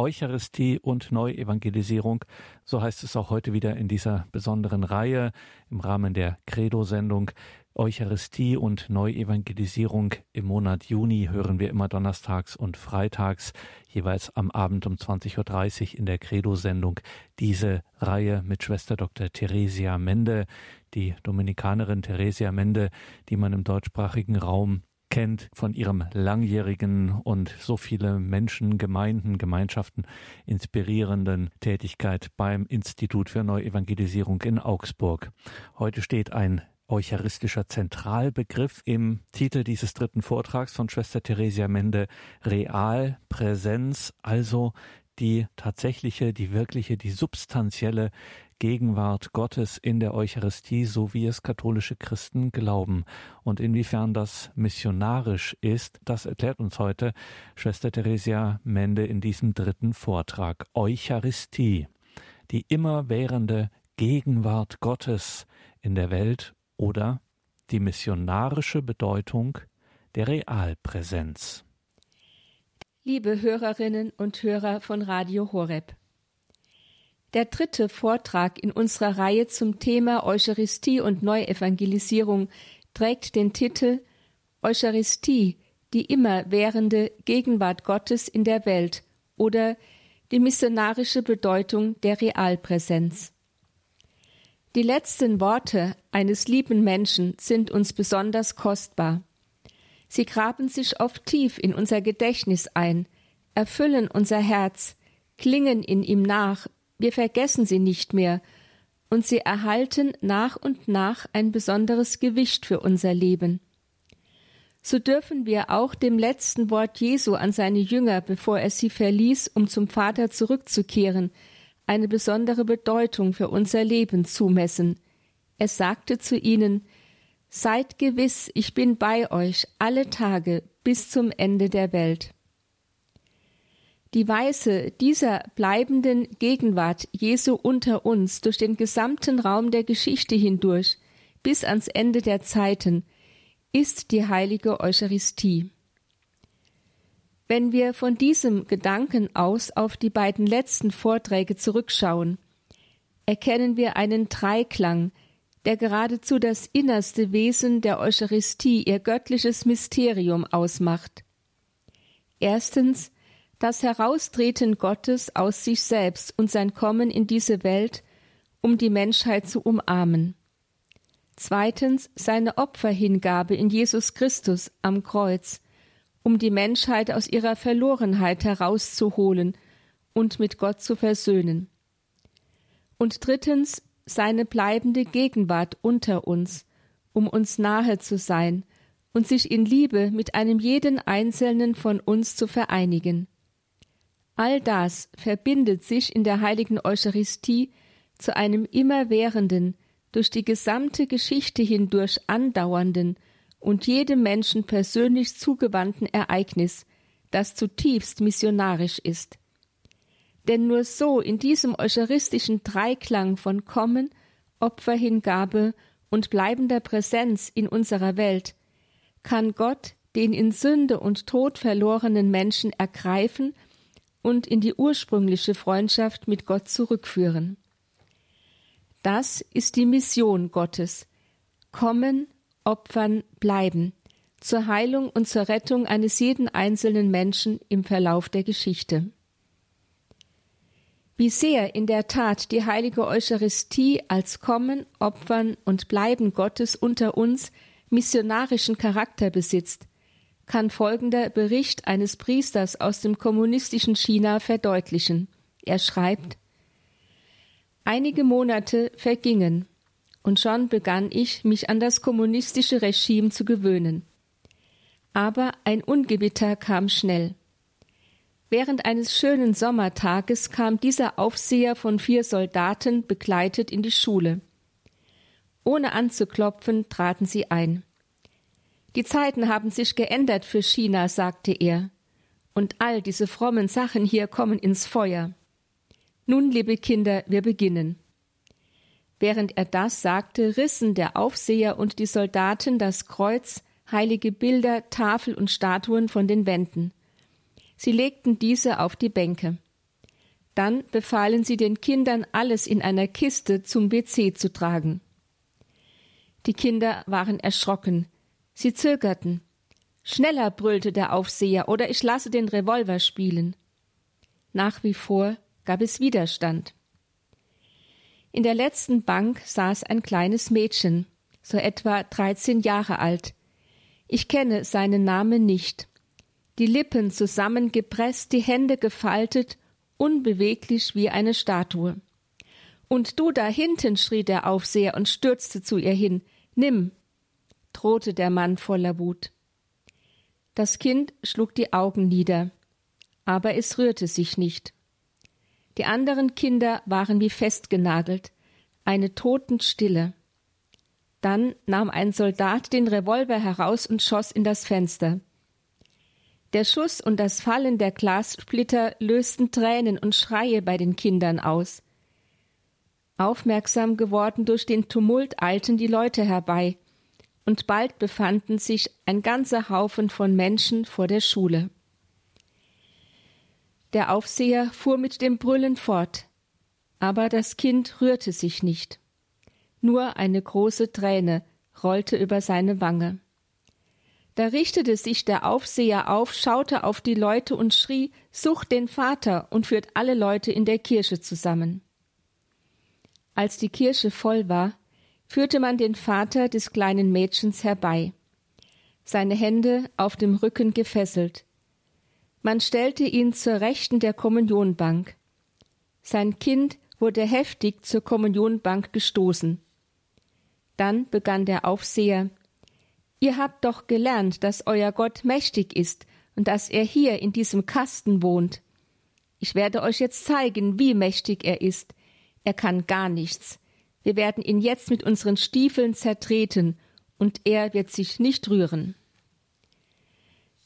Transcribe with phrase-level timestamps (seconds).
[0.00, 2.24] Eucharistie und Neuevangelisierung.
[2.64, 5.30] So heißt es auch heute wieder in dieser besonderen Reihe
[5.70, 7.32] im Rahmen der Credo-Sendung.
[7.74, 13.52] Eucharistie und Neuevangelisierung im Monat Juni hören wir immer donnerstags und freitags,
[13.90, 17.00] jeweils am Abend um 20.30 Uhr in der Credo-Sendung,
[17.38, 19.30] diese Reihe mit Schwester Dr.
[19.30, 20.46] Theresia Mende,
[20.94, 22.88] die Dominikanerin Theresia Mende,
[23.28, 30.04] die man im deutschsprachigen Raum kennt von ihrem langjährigen und so viele Menschen, Gemeinden, Gemeinschaften
[30.46, 35.30] inspirierenden Tätigkeit beim Institut für Neuevangelisierung in Augsburg.
[35.78, 42.06] Heute steht ein eucharistischer Zentralbegriff im Titel dieses dritten Vortrags von Schwester Theresia Mende
[42.44, 44.72] Real Präsenz, also
[45.18, 48.10] die tatsächliche, die wirkliche, die substanzielle
[48.60, 53.04] Gegenwart Gottes in der Eucharistie, so wie es katholische Christen glauben.
[53.42, 57.14] Und inwiefern das missionarisch ist, das erklärt uns heute
[57.56, 60.66] Schwester Theresia Mende in diesem dritten Vortrag.
[60.74, 61.88] Eucharistie,
[62.50, 65.46] die immerwährende Gegenwart Gottes
[65.80, 67.22] in der Welt oder
[67.70, 69.56] die missionarische Bedeutung
[70.14, 71.64] der Realpräsenz.
[73.04, 75.96] Liebe Hörerinnen und Hörer von Radio Horeb.
[77.32, 82.48] Der dritte Vortrag in unserer Reihe zum Thema Eucharistie und Neuevangelisierung
[82.92, 84.00] trägt den Titel
[84.62, 85.56] Eucharistie,
[85.94, 89.04] die immerwährende Gegenwart Gottes in der Welt
[89.36, 89.76] oder
[90.32, 93.32] die missionarische Bedeutung der Realpräsenz.
[94.76, 99.22] Die letzten Worte eines lieben Menschen sind uns besonders kostbar.
[100.08, 103.06] Sie graben sich oft tief in unser Gedächtnis ein,
[103.54, 104.96] erfüllen unser Herz,
[105.38, 106.66] klingen in ihm nach
[107.00, 108.42] wir vergessen sie nicht mehr,
[109.08, 113.60] und sie erhalten nach und nach ein besonderes Gewicht für unser Leben.
[114.82, 119.48] So dürfen wir auch dem letzten Wort Jesu an seine Jünger, bevor er sie verließ,
[119.48, 121.32] um zum Vater zurückzukehren,
[121.86, 125.00] eine besondere Bedeutung für unser Leben zumessen.
[125.58, 126.86] Er sagte zu ihnen
[127.48, 132.32] Seid gewiss, ich bin bei euch alle Tage bis zum Ende der Welt.
[134.12, 140.98] Die Weise dieser bleibenden Gegenwart Jesu unter uns durch den gesamten Raum der Geschichte hindurch
[141.44, 143.04] bis ans Ende der Zeiten
[143.72, 145.70] ist die heilige Eucharistie.
[147.46, 152.38] Wenn wir von diesem Gedanken aus auf die beiden letzten Vorträge zurückschauen,
[153.26, 155.12] erkennen wir einen Dreiklang,
[155.64, 161.22] der geradezu das innerste Wesen der Eucharistie, ihr göttliches Mysterium ausmacht.
[162.40, 163.12] Erstens
[163.60, 168.02] das Heraustreten Gottes aus sich selbst und sein Kommen in diese Welt,
[168.62, 170.34] um die Menschheit zu umarmen.
[171.36, 175.60] Zweitens seine Opferhingabe in Jesus Christus am Kreuz,
[176.22, 179.56] um die Menschheit aus ihrer Verlorenheit herauszuholen
[180.14, 181.68] und mit Gott zu versöhnen.
[182.98, 186.64] Und drittens seine bleibende Gegenwart unter uns,
[187.12, 188.64] um uns nahe zu sein
[189.12, 193.26] und sich in Liebe mit einem jeden Einzelnen von uns zu vereinigen.
[194.40, 197.72] All das verbindet sich in der heiligen Eucharistie
[198.16, 199.76] zu einem immerwährenden,
[200.12, 203.18] durch die gesamte Geschichte hindurch andauernden
[203.58, 206.86] und jedem Menschen persönlich zugewandten Ereignis,
[207.30, 209.36] das zutiefst missionarisch ist.
[210.48, 214.08] Denn nur so in diesem eucharistischen Dreiklang von Kommen,
[214.58, 215.74] Opferhingabe
[216.08, 218.54] und bleibender Präsenz in unserer Welt
[219.22, 223.52] kann Gott den in Sünde und Tod verlorenen Menschen ergreifen
[224.22, 227.56] und in die ursprüngliche Freundschaft mit Gott zurückführen.
[229.02, 231.06] Das ist die Mission Gottes.
[231.72, 232.26] Kommen,
[232.64, 233.92] opfern, bleiben
[234.40, 239.10] zur Heilung und zur Rettung eines jeden einzelnen Menschen im Verlauf der Geschichte.
[241.16, 247.18] Wie sehr in der Tat die heilige Eucharistie als Kommen, Opfern und Bleiben Gottes unter
[247.18, 247.52] uns
[247.90, 249.86] missionarischen Charakter besitzt,
[250.50, 255.28] kann folgender Bericht eines Priesters aus dem kommunistischen China verdeutlichen.
[255.64, 256.38] Er schreibt
[257.84, 259.66] Einige Monate vergingen,
[260.24, 264.02] und schon begann ich, mich an das kommunistische Regime zu gewöhnen.
[265.12, 267.36] Aber ein Ungewitter kam schnell.
[268.48, 274.40] Während eines schönen Sommertages kam dieser Aufseher von vier Soldaten begleitet in die Schule.
[275.62, 277.84] Ohne anzuklopfen traten sie ein.
[278.96, 281.90] Die Zeiten haben sich geändert für China, sagte er,
[282.54, 285.32] und all diese frommen Sachen hier kommen ins Feuer.
[286.26, 287.96] Nun, liebe Kinder, wir beginnen.
[289.20, 295.34] Während er das sagte, rissen der Aufseher und die Soldaten das Kreuz, heilige Bilder, Tafel
[295.34, 296.92] und Statuen von den Wänden.
[297.76, 299.58] Sie legten diese auf die Bänke.
[300.54, 305.00] Dann befahlen sie den Kindern, alles in einer Kiste zum WC zu tragen.
[306.46, 308.06] Die Kinder waren erschrocken.
[308.60, 309.40] Sie zögerten.
[310.02, 313.56] Schneller, brüllte der Aufseher, oder ich lasse den Revolver spielen.
[314.52, 316.74] Nach wie vor gab es Widerstand.
[318.32, 321.06] In der letzten Bank saß ein kleines Mädchen,
[321.40, 323.32] so etwa dreizehn Jahre alt.
[324.08, 325.88] Ich kenne seinen Namen nicht.
[326.58, 329.56] Die Lippen zusammengepresst, die Hände gefaltet,
[329.96, 331.98] unbeweglich wie eine Statue.
[332.88, 336.20] Und du da hinten, schrie der Aufseher und stürzte zu ihr hin.
[336.56, 336.90] Nimm,
[337.72, 339.32] drohte der Mann voller Wut.
[340.54, 342.50] Das Kind schlug die Augen nieder,
[343.24, 344.74] aber es rührte sich nicht.
[345.78, 348.32] Die anderen Kinder waren wie festgenagelt,
[348.84, 350.14] eine Totenstille.
[351.20, 355.20] Dann nahm ein Soldat den Revolver heraus und schoss in das Fenster.
[356.52, 361.82] Der Schuss und das Fallen der Glassplitter lösten Tränen und Schreie bei den Kindern aus.
[363.18, 366.78] Aufmerksam geworden durch den Tumult eilten die Leute herbei,
[367.44, 371.70] und bald befanden sich ein ganzer Haufen von Menschen vor der Schule.
[373.92, 376.26] Der Aufseher fuhr mit dem Brüllen fort,
[377.00, 379.00] aber das Kind rührte sich nicht.
[379.80, 381.44] Nur eine große Träne
[381.82, 383.18] rollte über seine Wange.
[384.34, 389.48] Da richtete sich der Aufseher auf, schaute auf die Leute und schrie Sucht den Vater
[389.50, 391.82] und führt alle Leute in der Kirche zusammen.
[393.34, 394.74] Als die Kirche voll war,
[395.30, 398.12] führte man den Vater des kleinen Mädchens herbei,
[399.04, 401.44] seine Hände auf dem Rücken gefesselt.
[402.42, 405.14] Man stellte ihn zur Rechten der Kommunionbank.
[406.02, 409.60] Sein Kind wurde heftig zur Kommunionbank gestoßen.
[410.76, 412.28] Dann begann der Aufseher
[413.20, 417.66] Ihr habt doch gelernt, dass euer Gott mächtig ist und dass er hier in diesem
[417.66, 418.62] Kasten wohnt.
[419.38, 421.94] Ich werde euch jetzt zeigen, wie mächtig er ist.
[422.42, 423.60] Er kann gar nichts.
[424.02, 426.78] Wir werden ihn jetzt mit unseren Stiefeln zertreten,
[427.18, 428.94] und er wird sich nicht rühren.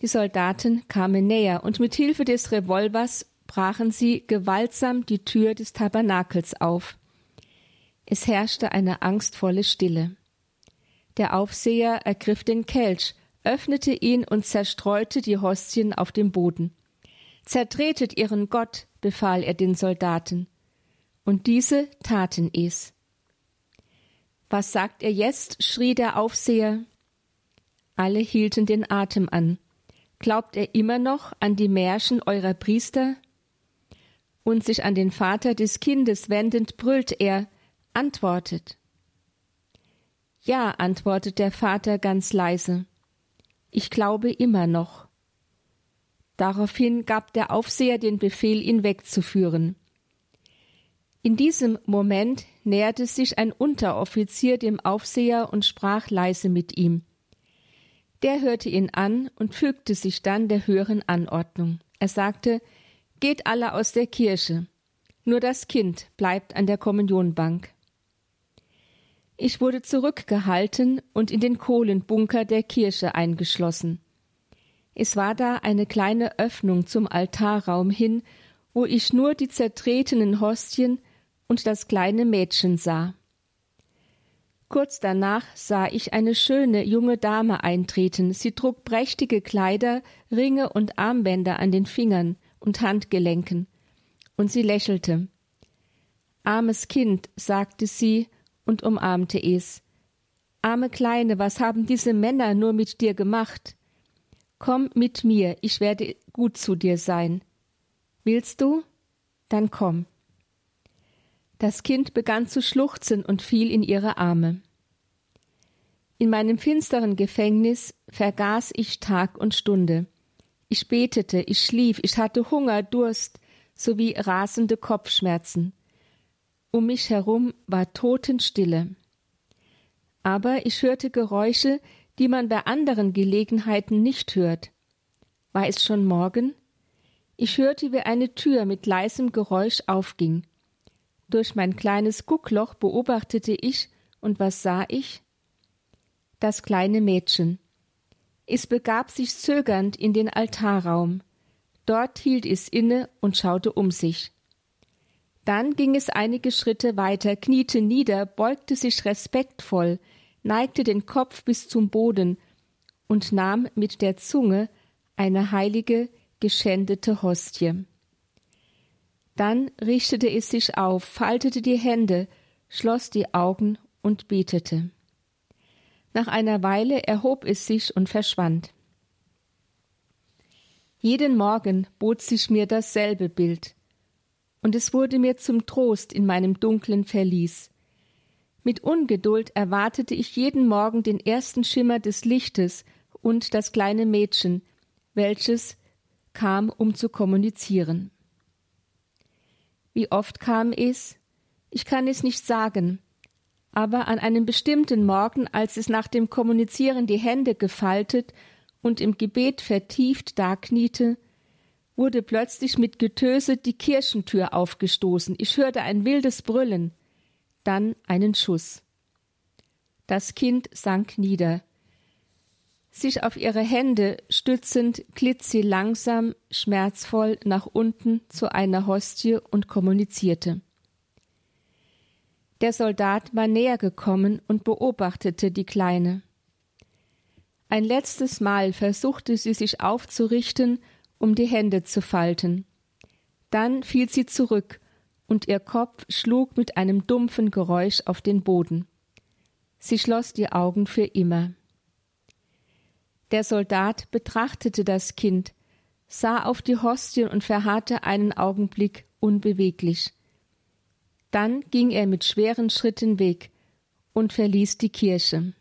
[0.02, 5.72] Die Soldaten kamen näher, und mit Hilfe des Revolvers brachen sie gewaltsam die Tür des
[5.72, 6.96] Tabernakels auf.
[8.06, 10.16] Es herrschte eine angstvolle Stille.
[11.16, 13.14] Der Aufseher ergriff den Kelch,
[13.44, 16.74] öffnete ihn und zerstreute die Hostien auf dem Boden.
[17.44, 20.46] Zertretet ihren Gott, befahl er den Soldaten.
[21.24, 22.93] Und diese taten es.
[24.54, 25.64] Was sagt er jetzt?
[25.64, 26.84] schrie der Aufseher.
[27.96, 29.58] Alle hielten den Atem an.
[30.20, 33.16] Glaubt er immer noch an die Märchen eurer Priester?
[34.44, 37.48] Und sich an den Vater des Kindes wendend, brüllt er,
[37.94, 38.78] antwortet.
[40.40, 42.86] Ja, antwortet der Vater ganz leise.
[43.72, 45.08] Ich glaube immer noch.
[46.36, 49.74] Daraufhin gab der Aufseher den Befehl, ihn wegzuführen.
[51.24, 57.00] In diesem Moment näherte sich ein Unteroffizier dem Aufseher und sprach leise mit ihm.
[58.22, 61.80] Der hörte ihn an und fügte sich dann der höheren Anordnung.
[61.98, 62.60] Er sagte
[63.20, 64.66] Geht alle aus der Kirche.
[65.24, 67.70] Nur das Kind bleibt an der Kommunionbank.
[69.38, 73.98] Ich wurde zurückgehalten und in den Kohlenbunker der Kirche eingeschlossen.
[74.94, 78.22] Es war da eine kleine Öffnung zum Altarraum hin,
[78.74, 81.00] wo ich nur die zertretenen Hostien
[81.46, 83.14] und das kleine Mädchen sah.
[84.68, 88.32] Kurz danach sah ich eine schöne junge Dame eintreten.
[88.32, 93.68] Sie trug prächtige Kleider, Ringe und Armbänder an den Fingern und Handgelenken.
[94.36, 95.28] Und sie lächelte.
[96.42, 98.28] Armes Kind, sagte sie
[98.64, 99.82] und umarmte es.
[100.60, 103.76] Arme Kleine, was haben diese Männer nur mit dir gemacht?
[104.58, 107.42] Komm mit mir, ich werde gut zu dir sein.
[108.24, 108.82] Willst du?
[109.48, 110.06] Dann komm.
[111.64, 114.60] Das Kind begann zu schluchzen und fiel in ihre Arme.
[116.18, 120.04] In meinem finsteren Gefängnis vergaß ich Tag und Stunde.
[120.68, 123.40] Ich betete, ich schlief, ich hatte Hunger, Durst
[123.74, 125.72] sowie rasende Kopfschmerzen.
[126.70, 128.94] Um mich herum war Totenstille.
[130.22, 131.80] Aber ich hörte Geräusche,
[132.18, 134.70] die man bei anderen Gelegenheiten nicht hört.
[135.52, 136.52] War es schon Morgen?
[137.38, 140.44] Ich hörte, wie eine Tür mit leisem Geräusch aufging.
[141.34, 143.88] Durch mein kleines Guckloch beobachtete ich,
[144.20, 145.20] und was sah ich?
[146.38, 147.58] Das kleine Mädchen.
[148.46, 151.22] Es begab sich zögernd in den Altarraum.
[151.86, 154.30] Dort hielt es inne und schaute um sich.
[155.44, 159.98] Dann ging es einige Schritte weiter, kniete nieder, beugte sich respektvoll,
[160.44, 162.38] neigte den Kopf bis zum Boden
[163.08, 164.70] und nahm mit der Zunge
[165.16, 167.86] eine heilige, geschändete Hostie.
[169.36, 172.28] Dann richtete es sich auf, faltete die Hände,
[172.68, 174.90] schloss die Augen und betete.
[176.12, 178.72] Nach einer Weile erhob es sich und verschwand.
[180.98, 183.74] Jeden Morgen bot sich mir dasselbe Bild,
[184.62, 187.70] und es wurde mir zum Trost in meinem dunklen Verlies.
[188.62, 192.86] Mit Ungeduld erwartete ich jeden Morgen den ersten Schimmer des Lichtes
[193.20, 194.62] und das kleine Mädchen,
[195.12, 195.76] welches
[196.32, 198.10] kam, um zu kommunizieren.
[199.94, 201.16] Wie oft kam es?
[201.70, 202.98] Ich kann es nicht sagen,
[203.72, 208.34] aber an einem bestimmten Morgen, als es nach dem Kommunizieren die Hände gefaltet
[208.82, 211.16] und im Gebet vertieft dakniete,
[211.96, 215.36] wurde plötzlich mit Getöse die Kirchentür aufgestoßen.
[215.38, 216.92] Ich hörte ein wildes Brüllen,
[217.62, 218.82] dann einen Schuss.
[220.06, 221.62] Das Kind sank nieder.
[222.96, 229.66] Sich auf ihre Hände stützend glitt sie langsam, schmerzvoll nach unten zu einer Hostie und
[229.66, 230.60] kommunizierte.
[232.60, 236.22] Der Soldat war näher gekommen und beobachtete die Kleine.
[237.68, 240.78] Ein letztes Mal versuchte sie sich aufzurichten,
[241.18, 242.64] um die Hände zu falten.
[243.50, 244.78] Dann fiel sie zurück,
[245.26, 248.86] und ihr Kopf schlug mit einem dumpfen Geräusch auf den Boden.
[249.80, 251.54] Sie schloss die Augen für immer.
[253.34, 255.54] Der Soldat betrachtete das Kind,
[256.06, 260.12] sah auf die Hostien und verharrte einen Augenblick unbeweglich.
[261.32, 263.50] Dann ging er mit schweren Schritten weg
[264.12, 265.52] und verließ die Kirche.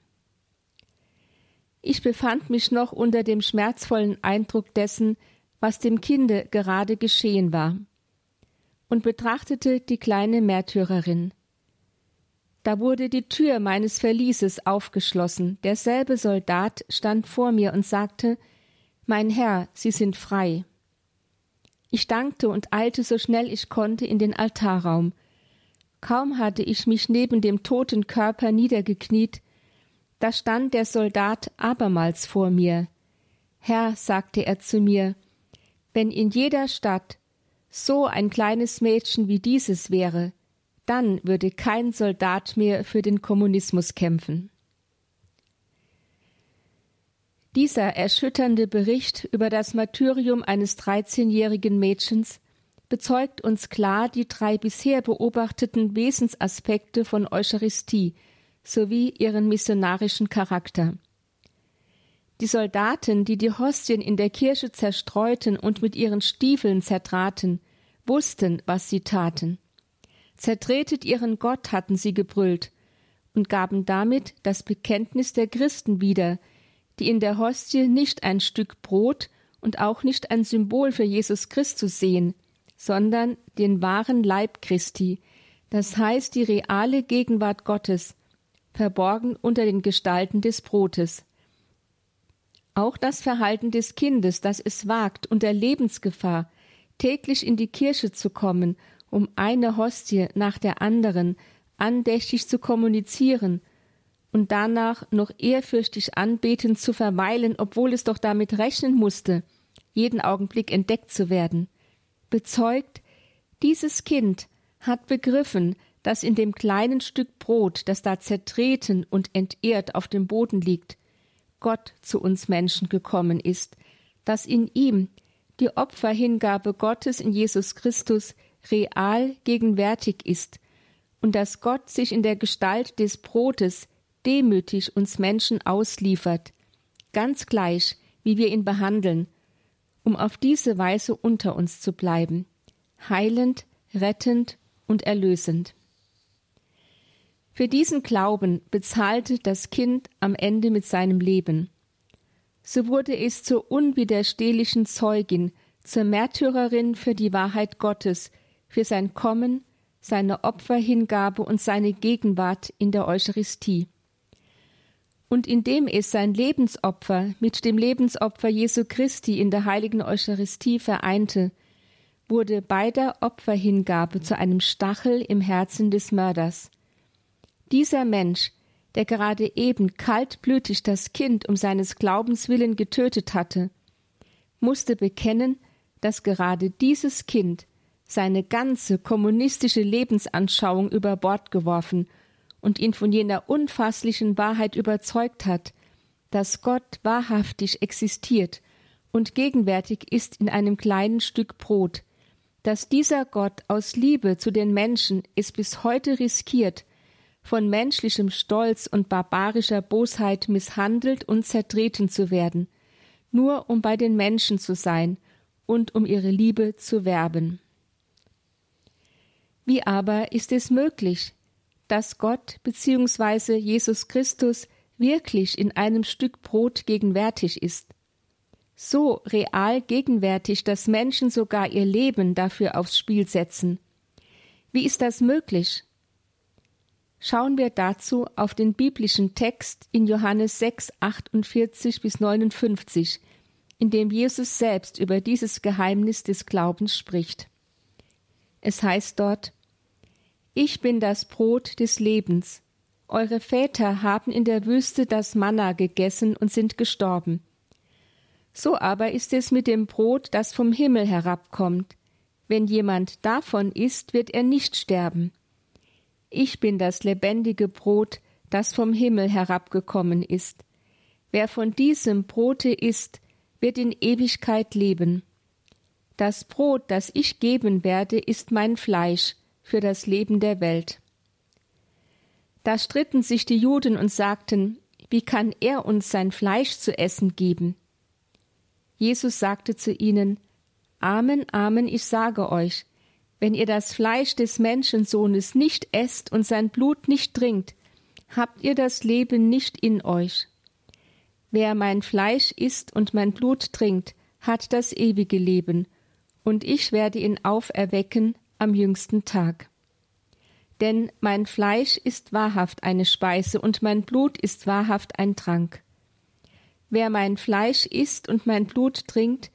[1.82, 5.18] Ich befand mich noch unter dem schmerzvollen Eindruck dessen,
[5.60, 7.76] was dem Kinde gerade geschehen war,
[8.88, 11.34] und betrachtete die kleine Märtyrerin.
[12.64, 18.38] Da wurde die Tür meines Verlieses aufgeschlossen, derselbe Soldat stand vor mir und sagte
[19.06, 20.64] Mein Herr, Sie sind frei.
[21.92, 25.14] Ich dankte und eilte so schnell ich konnte in den Altarraum,
[26.04, 29.42] Kaum hatte ich mich neben dem toten Körper niedergekniet,
[30.20, 32.88] da stand der Soldat abermals vor mir.
[33.60, 35.16] Herr, sagte er zu mir,
[35.94, 37.18] wenn in jeder Stadt
[37.70, 40.34] so ein kleines Mädchen wie dieses wäre,
[40.86, 44.50] dann würde kein Soldat mehr für den Kommunismus kämpfen.
[47.56, 52.40] Dieser erschütternde Bericht über das Martyrium eines dreizehnjährigen Mädchens
[52.90, 58.16] bezeugt uns klar die drei bisher beobachteten Wesensaspekte von Eucharistie
[58.64, 60.96] sowie ihren missionarischen Charakter.
[62.42, 67.62] Die Soldaten, die die Hostien in der Kirche zerstreuten und mit ihren Stiefeln zertraten,
[68.06, 69.60] wussten, was sie taten.
[70.36, 72.72] Zertretet ihren Gott hatten sie gebrüllt
[73.34, 76.40] und gaben damit das Bekenntnis der Christen wieder,
[77.00, 79.30] die in der Hostie nicht ein Stück Brot
[79.62, 82.36] und auch nicht ein Symbol für Jesus Christus sehen,
[82.76, 85.20] sondern den wahren Leib Christi,
[85.70, 88.16] das heißt die reale Gegenwart Gottes,
[88.74, 91.24] verborgen unter den Gestalten des Brotes.
[92.76, 96.52] Auch das Verhalten des Kindes, das es wagt, unter Lebensgefahr
[96.98, 98.76] täglich in die Kirche zu kommen,
[99.14, 101.38] um eine Hostie nach der anderen
[101.78, 103.62] andächtig zu kommunizieren
[104.32, 109.44] und danach noch ehrfürchtig anbetend zu verweilen, obwohl es doch damit rechnen musste,
[109.94, 111.70] jeden Augenblick entdeckt zu werden.
[112.32, 113.04] Bezeugt,
[113.62, 114.48] dieses Kind
[114.80, 120.26] hat begriffen, dass in dem kleinen Stück Brot, das da zertreten und entehrt auf dem
[120.26, 120.98] Boden liegt,
[121.60, 123.78] Gott zu uns Menschen gekommen ist,
[124.26, 125.10] dass in ihm
[125.60, 128.34] die Opferhingabe Gottes in Jesus Christus
[128.72, 130.60] real gegenwärtig ist
[131.22, 133.88] und dass Gott sich in der Gestalt des Brotes
[134.26, 136.54] demütig uns Menschen ausliefert,
[137.12, 139.28] ganz gleich, wie wir ihn behandeln
[140.04, 142.46] um auf diese Weise unter uns zu bleiben,
[143.10, 145.74] heilend, rettend und erlösend.
[147.54, 151.70] Für diesen Glauben bezahlte das Kind am Ende mit seinem Leben.
[152.64, 155.52] So wurde es zur unwiderstehlichen Zeugin,
[155.84, 158.32] zur Märtyrerin für die Wahrheit Gottes,
[158.74, 159.64] für sein Kommen,
[160.02, 163.88] seine Opferhingabe und seine Gegenwart in der Eucharistie
[165.34, 171.52] und indem es sein Lebensopfer mit dem Lebensopfer Jesu Christi in der heiligen Eucharistie vereinte,
[172.30, 176.70] wurde beider Opferhingabe zu einem Stachel im Herzen des Mörders.
[177.72, 178.52] Dieser Mensch,
[178.94, 183.72] der gerade eben kaltblütig das Kind um seines Glaubens willen getötet hatte,
[184.60, 185.58] musste bekennen,
[186.00, 187.66] dass gerade dieses Kind
[188.14, 192.08] seine ganze kommunistische Lebensanschauung über Bord geworfen
[192.62, 195.74] und ihn von jener unfasslichen Wahrheit überzeugt hat,
[196.30, 198.62] dass Gott wahrhaftig existiert
[199.12, 202.04] und gegenwärtig ist in einem kleinen Stück Brot,
[202.64, 206.86] dass dieser Gott aus Liebe zu den Menschen es bis heute riskiert,
[207.42, 212.70] von menschlichem Stolz und barbarischer Bosheit misshandelt und zertreten zu werden,
[213.32, 215.18] nur um bei den Menschen zu sein
[215.66, 217.60] und um ihre Liebe zu werben.
[219.66, 221.34] Wie aber ist es möglich,
[221.88, 223.56] dass Gott bzw.
[223.56, 224.68] Jesus Christus
[224.98, 227.88] wirklich in einem Stück Brot gegenwärtig ist?
[228.76, 233.80] So real gegenwärtig, dass Menschen sogar ihr Leben dafür aufs Spiel setzen.
[234.72, 235.84] Wie ist das möglich?
[237.20, 243.22] Schauen wir dazu auf den biblischen Text in Johannes 6, 48 bis 59,
[243.78, 247.48] in dem Jesus selbst über dieses Geheimnis des Glaubens spricht.
[248.66, 249.52] Es heißt dort
[250.54, 252.62] Ich bin das Brot des Lebens.
[253.10, 257.44] Eure Väter haben in der Wüste das Manna gegessen und sind gestorben.
[258.54, 261.98] So aber ist es mit dem Brot, das vom Himmel herabkommt.
[262.48, 265.34] Wenn jemand davon isst, wird er nicht sterben.
[266.30, 270.64] Ich bin das lebendige Brot, das vom Himmel herabgekommen ist.
[271.32, 273.20] Wer von diesem Brote isst,
[273.60, 275.24] wird in Ewigkeit leben.
[276.18, 281.00] Das Brot, das ich geben werde, ist mein Fleisch für das Leben der Welt.
[282.64, 284.78] Da stritten sich die Juden und sagten,
[285.10, 287.76] wie kann er uns sein Fleisch zu essen geben?
[288.98, 290.40] Jesus sagte zu ihnen,
[291.00, 292.86] Amen, Amen, ich sage euch,
[293.40, 297.76] wenn ihr das Fleisch des Menschensohnes nicht esst und sein Blut nicht trinkt,
[298.30, 300.48] habt ihr das Leben nicht in euch.
[301.52, 305.88] Wer mein Fleisch isst und mein Blut trinkt, hat das ewige Leben,
[306.44, 309.70] und ich werde ihn auferwecken am jüngsten Tag.
[310.82, 315.84] Denn mein Fleisch ist wahrhaft eine Speise und mein Blut ist wahrhaft ein Trank.
[316.90, 319.52] Wer mein Fleisch isst und mein Blut trinkt,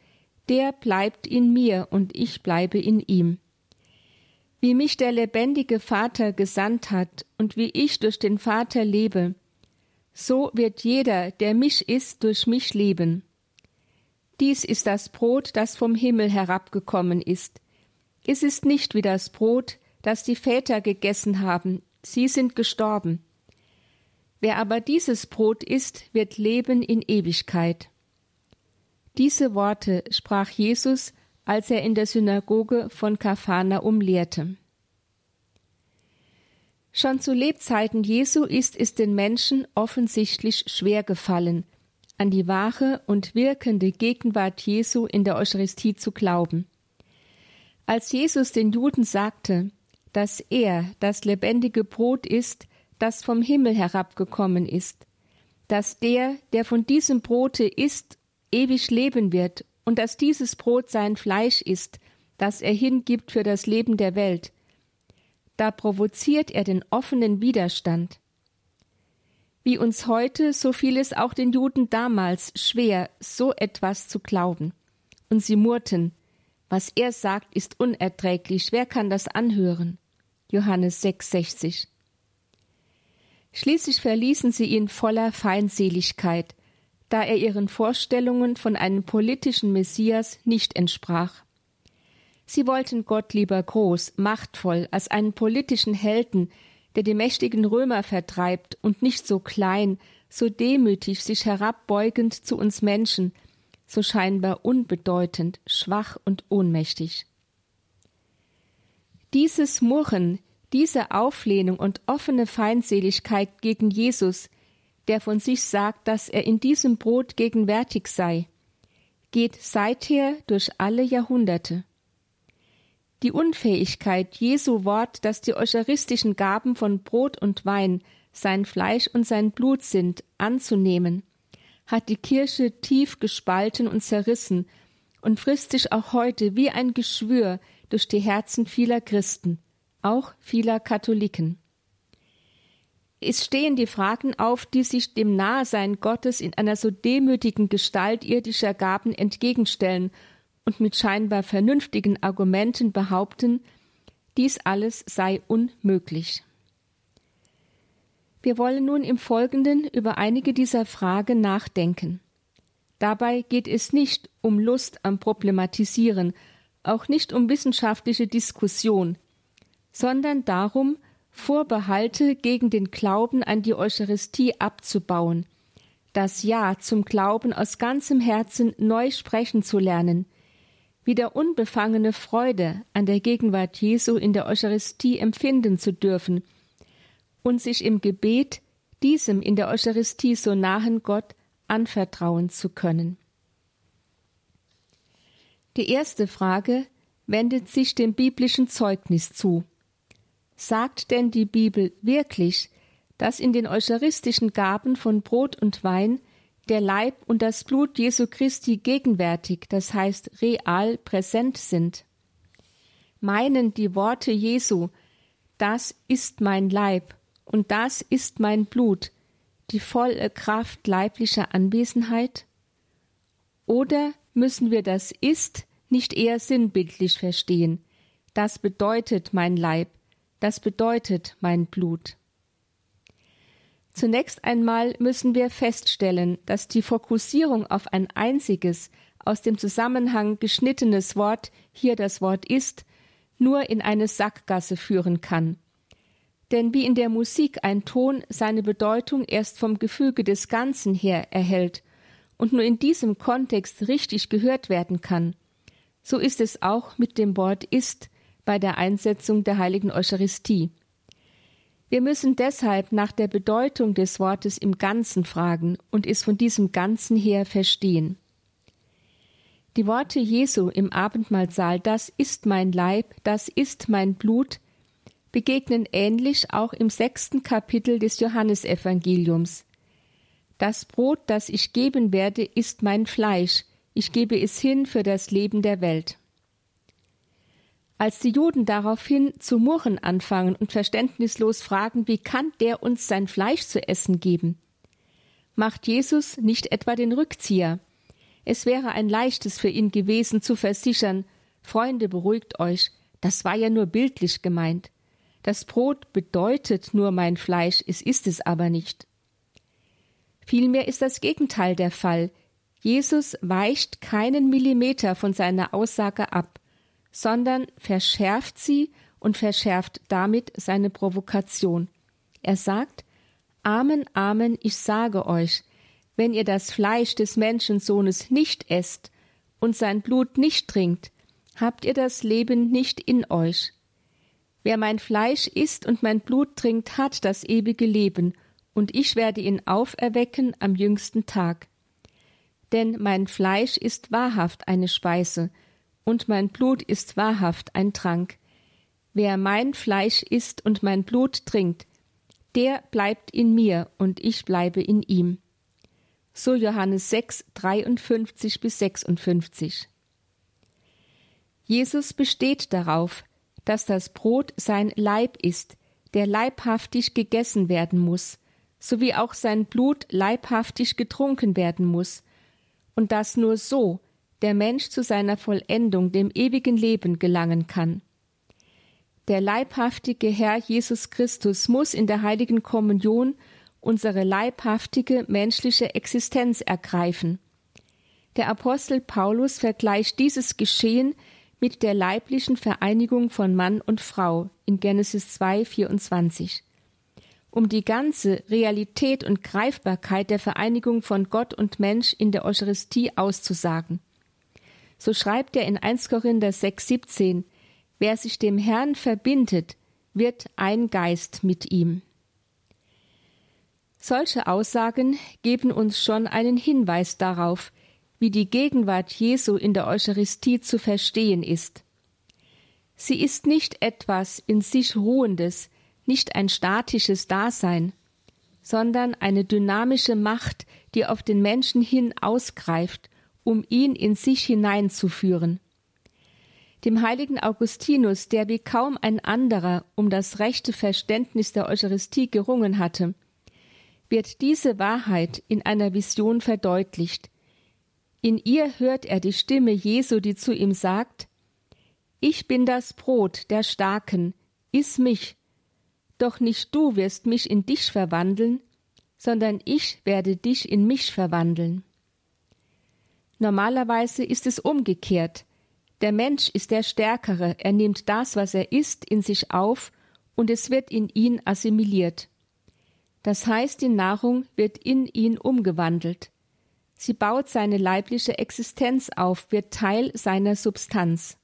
[0.49, 3.39] der bleibt in mir und ich bleibe in ihm.
[4.61, 9.35] Wie mich der lebendige Vater gesandt hat und wie ich durch den Vater lebe,
[10.13, 13.23] so wird jeder, der mich isst, durch mich leben.
[14.41, 17.61] Dies ist das Brot, das vom Himmel herabgekommen ist.
[18.27, 23.25] Es ist nicht wie das Brot, das die Väter gegessen haben, sie sind gestorben.
[24.41, 27.89] Wer aber dieses Brot isst, wird leben in Ewigkeit.
[29.17, 31.13] Diese Worte sprach Jesus,
[31.45, 34.57] als er in der Synagoge von Kapharnaum lehrte.
[36.93, 41.65] Schon zu Lebzeiten Jesu ist es den Menschen offensichtlich schwer gefallen,
[42.19, 46.67] an die wahre und wirkende Gegenwart Jesu in der Eucharistie zu glauben.
[47.87, 49.71] Als Jesus den Juden sagte,
[50.13, 52.67] dass er das lebendige Brot ist,
[52.99, 55.07] das vom Himmel herabgekommen ist,
[55.69, 58.19] dass der, der von diesem Brote isst,
[58.51, 61.99] ewig leben wird und dass dieses Brot sein Fleisch ist,
[62.37, 64.53] das er hingibt für das Leben der Welt,
[65.57, 68.21] da provoziert er den offenen Widerstand.
[69.69, 74.73] Wie uns heute, so fiel es auch den Juden damals schwer, so etwas zu glauben.
[75.29, 76.13] Und sie murrten,
[76.71, 79.99] was er sagt, ist unerträglich, wer kann das anhören?
[80.51, 81.87] Johannes 6,60.
[83.53, 86.55] Schließlich verließen sie ihn voller Feindseligkeit,
[87.11, 91.45] da er ihren Vorstellungen von einem politischen Messias nicht entsprach.
[92.47, 96.49] Sie wollten Gott lieber groß, machtvoll, als einen politischen Helden,
[96.99, 102.83] der die mächtigen Römer vertreibt, und nicht so klein, so demütig sich herabbeugend zu uns
[102.83, 103.33] Menschen,
[103.87, 107.27] so scheinbar unbedeutend, schwach und ohnmächtig.
[109.33, 110.41] Dieses Murren,
[110.73, 114.51] diese Auflehnung und offene Feindseligkeit gegen Jesus,
[115.07, 118.49] der von sich sagt, dass er in diesem Brot gegenwärtig sei,
[119.31, 121.85] geht seither durch alle Jahrhunderte.
[123.23, 128.03] Die Unfähigkeit, Jesu Wort, dass die eucharistischen Gaben von Brot und Wein
[128.33, 131.25] sein Fleisch und sein Blut sind, anzunehmen,
[131.87, 134.67] hat die Kirche tief gespalten und zerrissen
[135.21, 139.59] und frisst sich auch heute wie ein Geschwür durch die Herzen vieler Christen,
[140.03, 141.59] auch vieler Katholiken.
[143.21, 148.25] Es stehen die Fragen auf, die sich dem Nahesein Gottes in einer so demütigen Gestalt
[148.25, 150.13] irdischer Gaben entgegenstellen
[150.65, 153.61] und mit scheinbar vernünftigen Argumenten behaupten,
[154.37, 156.43] dies alles sei unmöglich.
[158.43, 162.21] Wir wollen nun im Folgenden über einige dieser Fragen nachdenken.
[162.99, 166.35] Dabei geht es nicht um Lust am Problematisieren,
[166.83, 169.19] auch nicht um wissenschaftliche Diskussion,
[169.93, 170.97] sondern darum,
[171.31, 175.47] Vorbehalte gegen den Glauben an die Eucharistie abzubauen,
[176.13, 180.27] das Ja zum Glauben aus ganzem Herzen neu sprechen zu lernen,
[181.09, 186.43] wieder unbefangene Freude an der Gegenwart Jesu in der Eucharistie empfinden zu dürfen
[187.43, 188.61] und sich im Gebet
[189.03, 191.35] diesem in der Eucharistie so nahen Gott
[191.67, 193.17] anvertrauen zu können.
[195.79, 196.87] Die erste Frage
[197.27, 199.65] wendet sich dem biblischen Zeugnis zu.
[200.57, 202.69] Sagt denn die Bibel wirklich,
[203.17, 206.21] dass in den eucharistischen Gaben von Brot und Wein
[206.69, 212.05] der Leib und das Blut Jesu Christi gegenwärtig, das heißt real präsent sind.
[213.21, 214.89] Meinen die Worte Jesu,
[215.57, 219.11] das ist mein Leib und das ist mein Blut,
[219.71, 222.47] die volle Kraft leiblicher Anwesenheit?
[223.67, 227.83] Oder müssen wir das ist nicht eher sinnbildlich verstehen?
[228.35, 229.89] Das bedeutet mein Leib,
[230.41, 232.18] das bedeutet mein Blut.
[233.99, 238.93] Zunächst einmal müssen wir feststellen, dass die Fokussierung auf ein einziges,
[239.25, 242.85] aus dem Zusammenhang geschnittenes Wort, hier das Wort ist,
[243.39, 245.59] nur in eine Sackgasse führen kann.
[246.53, 251.33] Denn wie in der Musik ein Ton seine Bedeutung erst vom Gefüge des Ganzen her
[251.33, 251.83] erhält
[252.37, 255.35] und nur in diesem Kontext richtig gehört werden kann,
[256.05, 258.11] so ist es auch mit dem Wort ist
[258.45, 260.71] bei der Einsetzung der heiligen Eucharistie.
[261.91, 266.73] Wir müssen deshalb nach der Bedeutung des Wortes im Ganzen fragen und es von diesem
[266.73, 268.19] Ganzen her verstehen.
[269.77, 274.61] Die Worte Jesu im Abendmahlsaal, das ist mein Leib, das ist mein Blut,
[275.33, 279.65] begegnen ähnlich auch im sechsten Kapitel des Johannesevangeliums.
[280.59, 285.31] Das Brot, das ich geben werde, ist mein Fleisch, ich gebe es hin für das
[285.31, 286.19] Leben der Welt.
[288.01, 293.27] Als die Juden daraufhin zu murren anfangen und verständnislos fragen, wie kann der uns sein
[293.27, 294.57] Fleisch zu essen geben?
[295.57, 297.81] Macht Jesus nicht etwa den Rückzieher?
[298.45, 301.25] Es wäre ein leichtes für ihn gewesen zu versichern,
[301.61, 304.93] Freunde, beruhigt euch, das war ja nur bildlich gemeint.
[305.43, 309.09] Das Brot bedeutet nur mein Fleisch, es ist es aber nicht.
[310.47, 312.31] Vielmehr ist das Gegenteil der Fall.
[312.81, 316.61] Jesus weicht keinen Millimeter von seiner Aussage ab
[317.11, 321.89] sondern verschärft sie und verschärft damit seine Provokation.
[322.43, 323.05] Er sagt
[323.63, 325.65] Amen, Amen, ich sage euch,
[326.17, 329.11] wenn ihr das Fleisch des Menschensohnes nicht esst
[329.61, 331.13] und sein Blut nicht trinkt,
[331.57, 333.73] habt ihr das Leben nicht in euch.
[334.63, 338.35] Wer mein Fleisch isst und mein Blut trinkt, hat das ewige Leben,
[338.75, 341.69] und ich werde ihn auferwecken am jüngsten Tag.
[342.71, 345.51] Denn mein Fleisch ist wahrhaft eine Speise,
[346.09, 348.39] und mein Blut ist wahrhaft ein Trank.
[349.13, 351.87] Wer mein Fleisch isst und mein Blut trinkt,
[352.55, 355.37] der bleibt in mir und ich bleibe in ihm.
[356.33, 359.91] So Johannes 6, 53 bis 56.
[361.65, 363.23] Jesus besteht darauf,
[363.67, 365.77] dass das Brot sein Leib ist,
[366.15, 368.39] der leibhaftig gegessen werden muss,
[368.79, 372.23] sowie auch sein Blut leibhaftig getrunken werden muss,
[372.95, 374.01] und dass nur so
[374.43, 378.03] der Mensch zu seiner Vollendung, dem ewigen Leben gelangen kann.
[379.29, 383.35] Der leibhaftige Herr Jesus Christus muss in der heiligen Kommunion
[383.81, 387.39] unsere leibhaftige menschliche Existenz ergreifen.
[388.37, 391.15] Der Apostel Paulus vergleicht dieses Geschehen
[391.61, 396.63] mit der leiblichen Vereinigung von Mann und Frau in Genesis 2, 24.
[397.51, 403.17] Um die ganze Realität und Greifbarkeit der Vereinigung von Gott und Mensch in der Eucharistie
[403.17, 404.01] auszusagen.
[404.99, 407.45] So schreibt er in 1 Korinther 6, 17,
[407.99, 409.77] wer sich dem Herrn verbindet,
[410.13, 412.03] wird ein Geist mit ihm.
[414.01, 417.73] Solche Aussagen geben uns schon einen Hinweis darauf,
[418.19, 421.85] wie die Gegenwart Jesu in der Eucharistie zu verstehen ist.
[422.97, 425.71] Sie ist nicht etwas in sich Ruhendes,
[426.07, 427.93] nicht ein statisches Dasein,
[428.63, 433.09] sondern eine dynamische Macht, die auf den Menschen hin ausgreift
[433.49, 435.59] um ihn in sich hineinzuführen.
[436.85, 442.79] Dem heiligen Augustinus, der wie kaum ein anderer um das rechte Verständnis der Eucharistie gerungen
[442.79, 443.15] hatte,
[444.11, 447.31] wird diese Wahrheit in einer Vision verdeutlicht.
[448.21, 451.27] In ihr hört er die Stimme Jesu, die zu ihm sagt
[452.21, 454.35] Ich bin das Brot der Starken,
[454.73, 455.37] iss mich,
[456.19, 458.61] doch nicht du wirst mich in dich verwandeln,
[459.17, 461.83] sondern ich werde dich in mich verwandeln.
[463.39, 465.45] Normalerweise ist es umgekehrt.
[466.01, 469.93] Der Mensch ist der Stärkere, er nimmt das, was er ist, in sich auf
[470.37, 472.29] und es wird in ihn assimiliert.
[473.23, 476.31] Das heißt, die Nahrung wird in ihn umgewandelt.
[476.97, 481.37] Sie baut seine leibliche Existenz auf, wird Teil seiner Substanz.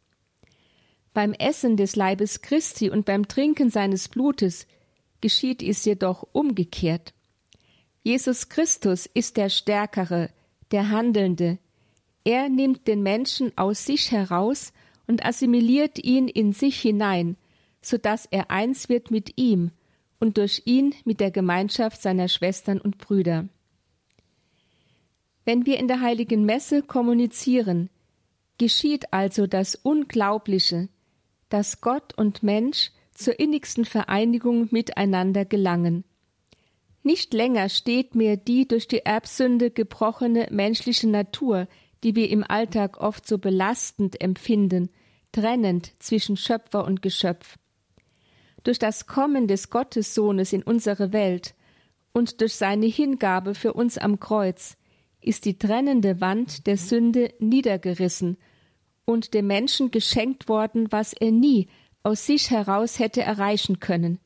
[1.13, 4.67] Beim Essen des Leibes Christi und beim Trinken seines Blutes
[5.21, 7.15] geschieht es jedoch umgekehrt.
[8.03, 10.31] Jesus Christus ist der Stärkere,
[10.73, 11.59] der Handelnde.
[12.25, 14.73] Er nimmt den Menschen aus sich heraus
[15.07, 17.37] und assimiliert ihn in sich hinein,
[17.83, 19.71] so dass er eins wird mit ihm
[20.19, 23.49] und durch ihn mit der Gemeinschaft seiner Schwestern und Brüder.
[25.45, 27.91] Wenn wir in der heiligen Messe kommunizieren,
[28.57, 30.89] geschieht also das Unglaubliche,
[31.51, 36.05] dass Gott und Mensch zur innigsten Vereinigung miteinander gelangen.
[37.03, 41.69] Nicht länger steht mir die durch die Erbsünde gebrochene menschliche Natur,
[42.05, 44.91] die wir im Alltag oft so belastend empfinden,
[45.33, 47.57] trennend zwischen Schöpfer und Geschöpf.
[48.63, 51.55] Durch das Kommen des Gottessohnes in unsere Welt
[52.13, 54.77] und durch seine Hingabe für uns am Kreuz
[55.21, 58.37] ist die trennende Wand der Sünde niedergerissen
[59.07, 61.69] und dem Menschen geschenkt worden, was er nie
[62.03, 64.19] aus sich heraus hätte erreichen können,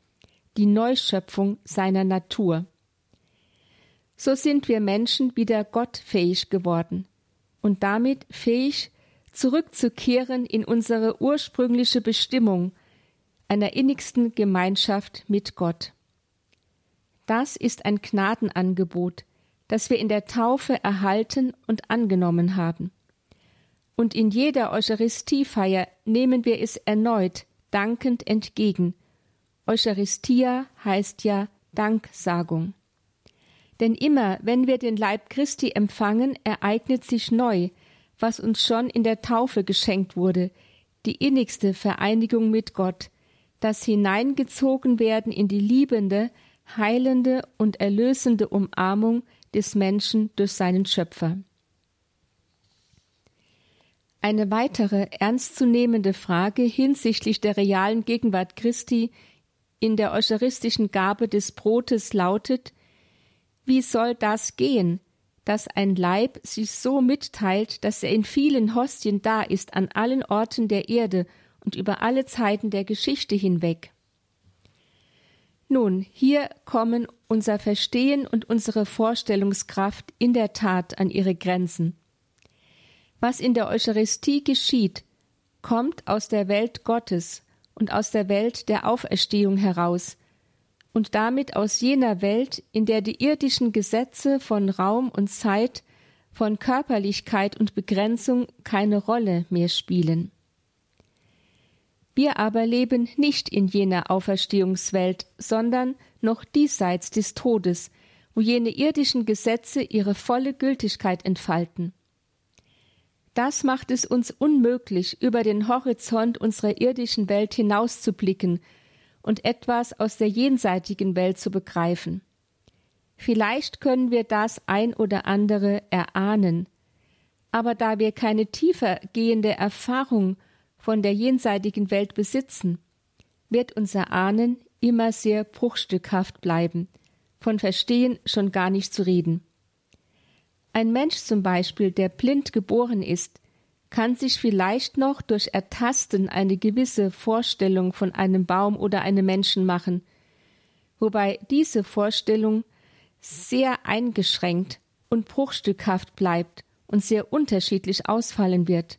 [0.57, 2.67] die Neuschöpfung seiner Natur.
[4.17, 7.07] So sind wir Menschen wieder gottfähig geworden
[7.61, 8.91] und damit fähig,
[9.33, 12.73] zurückzukehren in unsere ursprüngliche Bestimmung
[13.47, 15.93] einer innigsten Gemeinschaft mit Gott.
[17.27, 19.25] Das ist ein Gnadenangebot,
[19.69, 22.91] das wir in der Taufe erhalten und angenommen haben.
[23.97, 28.95] Und in jeder Eucharistiefeier nehmen wir es erneut dankend entgegen.
[29.67, 32.75] Eucharistia heißt ja Danksagung.
[33.81, 37.69] Denn immer, wenn wir den Leib Christi empfangen, ereignet sich neu,
[38.19, 40.51] was uns schon in der Taufe geschenkt wurde,
[41.07, 43.11] die innigste Vereinigung mit Gott,
[43.61, 46.31] das Hineingezogen werden in die liebende,
[46.77, 49.23] heilende und erlösende Umarmung
[49.55, 51.39] des Menschen durch seinen Schöpfer.
[54.21, 59.13] Eine weitere ernstzunehmende Frage hinsichtlich der realen Gegenwart Christi
[59.81, 62.73] in der eucharistischen Gabe des Brotes lautet,
[63.69, 65.01] wie soll das gehen,
[65.45, 70.25] dass ein Leib sich so mitteilt, dass er in vielen Hostien da ist an allen
[70.25, 71.27] Orten der Erde
[71.65, 73.93] und über alle Zeiten der Geschichte hinweg?
[75.69, 81.95] Nun, hier kommen unser Verstehen und unsere Vorstellungskraft in der Tat an ihre Grenzen.
[83.21, 85.05] Was in der Eucharistie geschieht,
[85.61, 87.43] kommt aus der Welt Gottes
[87.75, 90.17] und aus der Welt der Auferstehung heraus
[90.93, 95.83] und damit aus jener Welt, in der die irdischen Gesetze von Raum und Zeit,
[96.33, 100.31] von Körperlichkeit und Begrenzung keine Rolle mehr spielen.
[102.15, 107.91] Wir aber leben nicht in jener Auferstehungswelt, sondern noch diesseits des Todes,
[108.35, 111.93] wo jene irdischen Gesetze ihre volle Gültigkeit entfalten.
[113.35, 118.61] Das macht es uns unmöglich, über den Horizont unserer irdischen Welt hinauszublicken
[119.29, 122.23] und etwas aus der jenseitigen Welt zu begreifen.
[123.15, 126.67] Vielleicht können wir das ein oder andere erahnen,
[127.53, 130.39] aber da wir keine tiefer gehende Erfahrung
[130.79, 132.79] von der jenseitigen Welt besitzen,
[133.51, 136.89] wird unser Ahnen immer sehr bruchstückhaft bleiben,
[137.39, 139.43] von Verstehen schon gar nicht zu reden.
[140.73, 143.43] Ein Mensch zum Beispiel, der blind geboren ist,
[143.91, 149.65] kann sich vielleicht noch durch Ertasten eine gewisse Vorstellung von einem Baum oder einem Menschen
[149.65, 150.03] machen,
[150.99, 152.65] wobei diese Vorstellung
[153.21, 158.99] sehr eingeschränkt und bruchstückhaft bleibt und sehr unterschiedlich ausfallen wird.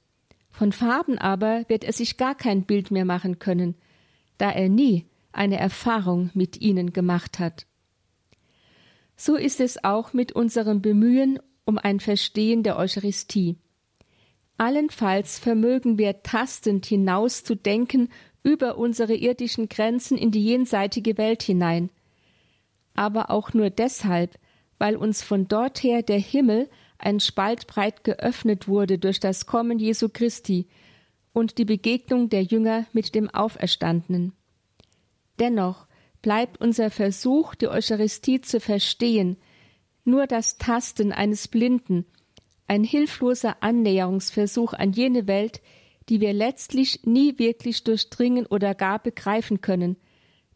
[0.51, 3.75] Von Farben aber wird er sich gar kein Bild mehr machen können,
[4.37, 7.65] da er nie eine Erfahrung mit ihnen gemacht hat.
[9.15, 13.57] So ist es auch mit unserem Bemühen um ein Verstehen der Eucharistie.
[14.59, 18.09] Allenfalls vermögen wir tastend hinauszudenken
[18.43, 21.89] über unsere irdischen Grenzen in die jenseitige Welt hinein,
[22.93, 24.37] aber auch nur deshalb,
[24.77, 30.09] weil uns von dorther der Himmel ein Spalt breit geöffnet wurde durch das Kommen Jesu
[30.09, 30.67] Christi
[31.31, 34.33] und die Begegnung der Jünger mit dem Auferstandenen.
[35.39, 35.87] Dennoch
[36.21, 39.37] bleibt unser Versuch, die Eucharistie zu verstehen,
[40.03, 42.05] nur das Tasten eines Blinden,
[42.69, 45.61] ein hilfloser Annäherungsversuch an jene Welt,
[46.07, 49.97] die wir letztlich nie wirklich durchdringen oder gar begreifen können,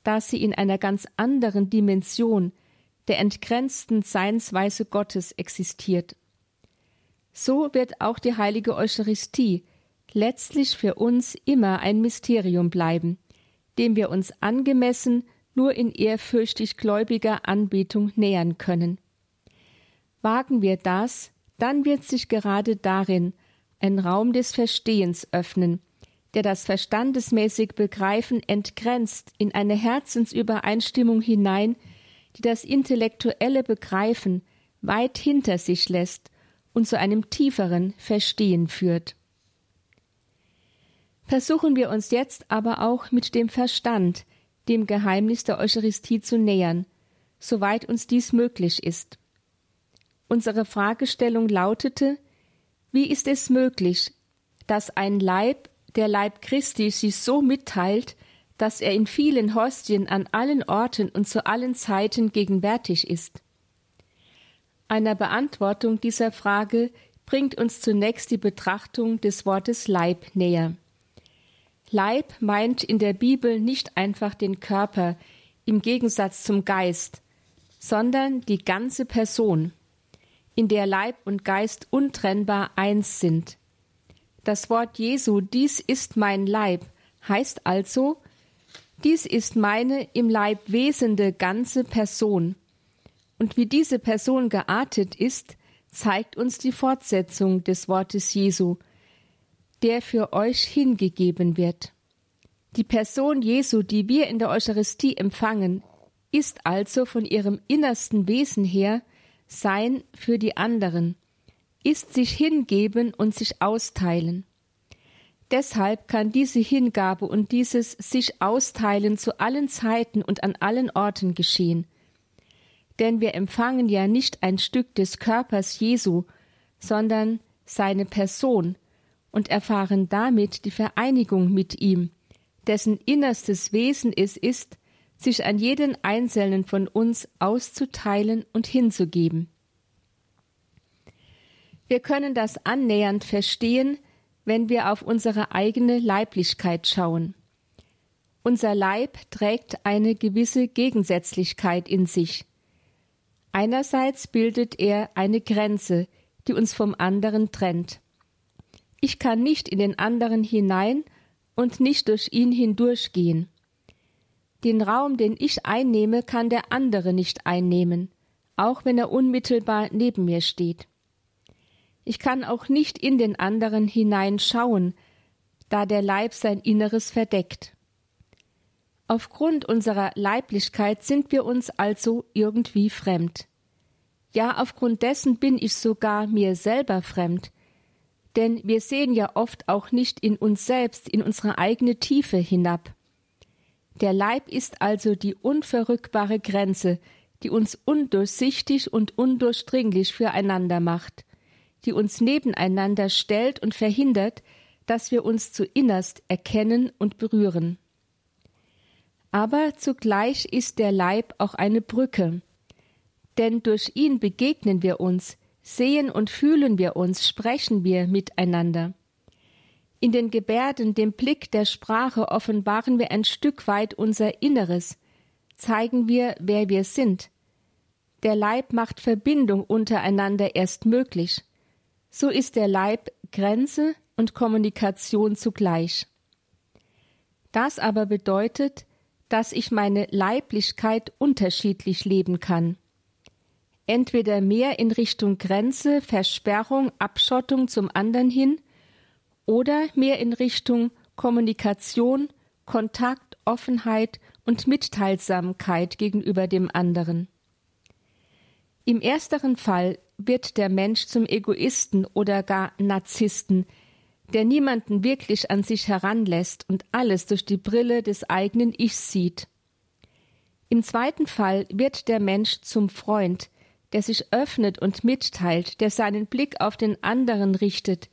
[0.03, 2.53] da sie in einer ganz anderen Dimension
[3.07, 6.15] der entgrenzten Seinsweise Gottes existiert.
[7.33, 9.63] So wird auch die heilige Eucharistie
[10.13, 13.17] letztlich für uns immer ein Mysterium bleiben,
[13.77, 15.23] dem wir uns angemessen
[15.55, 18.99] nur in ehrfürchtig gläubiger Anbetung nähern können.
[20.21, 21.32] Wagen wir das,
[21.63, 23.31] dann wird sich gerade darin
[23.79, 25.79] ein Raum des Verstehens öffnen,
[26.33, 31.77] der das verstandesmäßig Begreifen entgrenzt in eine Herzensübereinstimmung hinein,
[32.35, 34.41] die das intellektuelle Begreifen
[34.81, 36.31] weit hinter sich lässt
[36.73, 39.15] und zu einem tieferen Verstehen führt.
[41.23, 44.25] Versuchen wir uns jetzt aber auch mit dem Verstand
[44.67, 46.85] dem Geheimnis der Eucharistie zu nähern,
[47.39, 49.17] soweit uns dies möglich ist.
[50.33, 52.17] Unsere Fragestellung lautete,
[52.91, 54.11] wie ist es möglich,
[54.65, 58.15] dass ein Leib, der Leib Christi, sich so mitteilt,
[58.57, 63.43] dass er in vielen Hostien an allen Orten und zu allen Zeiten gegenwärtig ist?
[64.87, 66.89] Einer Beantwortung dieser Frage
[67.27, 70.73] bringt uns zunächst die Betrachtung des Wortes Leib näher.
[71.91, 75.15] Leib meint in der Bibel nicht einfach den Körper
[75.65, 77.21] im Gegensatz zum Geist,
[77.77, 79.73] sondern die ganze Person,
[80.55, 83.57] in der Leib und Geist untrennbar eins sind.
[84.43, 86.85] Das Wort Jesu, dies ist mein Leib,
[87.27, 88.21] heißt also,
[89.03, 92.55] dies ist meine im Leib wesende ganze Person.
[93.39, 95.57] Und wie diese Person geartet ist,
[95.91, 98.77] zeigt uns die Fortsetzung des Wortes Jesu,
[99.81, 101.91] der für euch hingegeben wird.
[102.75, 105.83] Die Person Jesu, die wir in der Eucharistie empfangen,
[106.31, 109.01] ist also von ihrem innersten Wesen her
[109.53, 111.15] Sein für die anderen,
[111.83, 114.45] ist sich hingeben und sich austeilen.
[115.51, 121.35] Deshalb kann diese Hingabe und dieses sich austeilen zu allen Zeiten und an allen Orten
[121.35, 121.85] geschehen.
[122.97, 126.23] Denn wir empfangen ja nicht ein Stück des Körpers Jesu,
[126.79, 128.75] sondern seine Person,
[129.31, 132.09] und erfahren damit die Vereinigung mit ihm,
[132.65, 134.77] dessen innerstes Wesen es ist,
[135.23, 139.49] sich an jeden Einzelnen von uns auszuteilen und hinzugeben.
[141.87, 143.99] Wir können das annähernd verstehen,
[144.45, 147.35] wenn wir auf unsere eigene Leiblichkeit schauen.
[148.43, 152.45] Unser Leib trägt eine gewisse Gegensätzlichkeit in sich.
[153.53, 156.07] Einerseits bildet er eine Grenze,
[156.47, 158.01] die uns vom anderen trennt.
[158.99, 161.03] Ich kann nicht in den anderen hinein
[161.55, 163.49] und nicht durch ihn hindurchgehen.
[164.63, 168.09] Den Raum, den ich einnehme, kann der andere nicht einnehmen,
[168.55, 170.87] auch wenn er unmittelbar neben mir steht.
[172.05, 174.93] Ich kann auch nicht in den anderen hineinschauen,
[175.69, 177.75] da der Leib sein Inneres verdeckt.
[179.07, 183.47] Aufgrund unserer Leiblichkeit sind wir uns also irgendwie fremd.
[184.33, 187.51] Ja, aufgrund dessen bin ich sogar mir selber fremd,
[188.35, 192.92] denn wir sehen ja oft auch nicht in uns selbst, in unsere eigene Tiefe hinab.
[194.01, 196.99] Der Leib ist also die unverrückbare Grenze,
[197.43, 201.25] die uns undurchsichtig und undurchdringlich füreinander macht,
[201.85, 204.41] die uns nebeneinander stellt und verhindert,
[204.85, 207.77] dass wir uns zu innerst erkennen und berühren.
[209.31, 212.41] Aber zugleich ist der Leib auch eine Brücke,
[213.37, 218.93] denn durch ihn begegnen wir uns, Sehen und fühlen wir uns, sprechen wir miteinander.
[220.03, 224.97] In den Gebärden, dem Blick der Sprache offenbaren wir ein Stück weit unser Inneres,
[225.55, 227.29] zeigen wir, wer wir sind.
[228.23, 231.45] Der Leib macht Verbindung untereinander erst möglich.
[232.09, 236.05] So ist der Leib Grenze und Kommunikation zugleich.
[237.53, 238.85] Das aber bedeutet,
[239.29, 242.75] dass ich meine Leiblichkeit unterschiedlich leben kann
[243.85, 248.61] entweder mehr in Richtung Grenze, Versperrung, Abschottung zum anderen hin
[249.45, 252.29] oder mehr in Richtung Kommunikation,
[252.65, 257.27] Kontakt, Offenheit und Mitteilsamkeit gegenüber dem anderen.
[258.85, 263.65] Im ersteren Fall wird der Mensch zum Egoisten oder gar Narzissten,
[264.33, 269.47] der niemanden wirklich an sich heranlässt und alles durch die Brille des eigenen Ichs sieht.
[270.69, 273.49] Im zweiten Fall wird der Mensch zum Freund,
[273.91, 278.09] der sich öffnet und mitteilt, der seinen Blick auf den anderen richtet,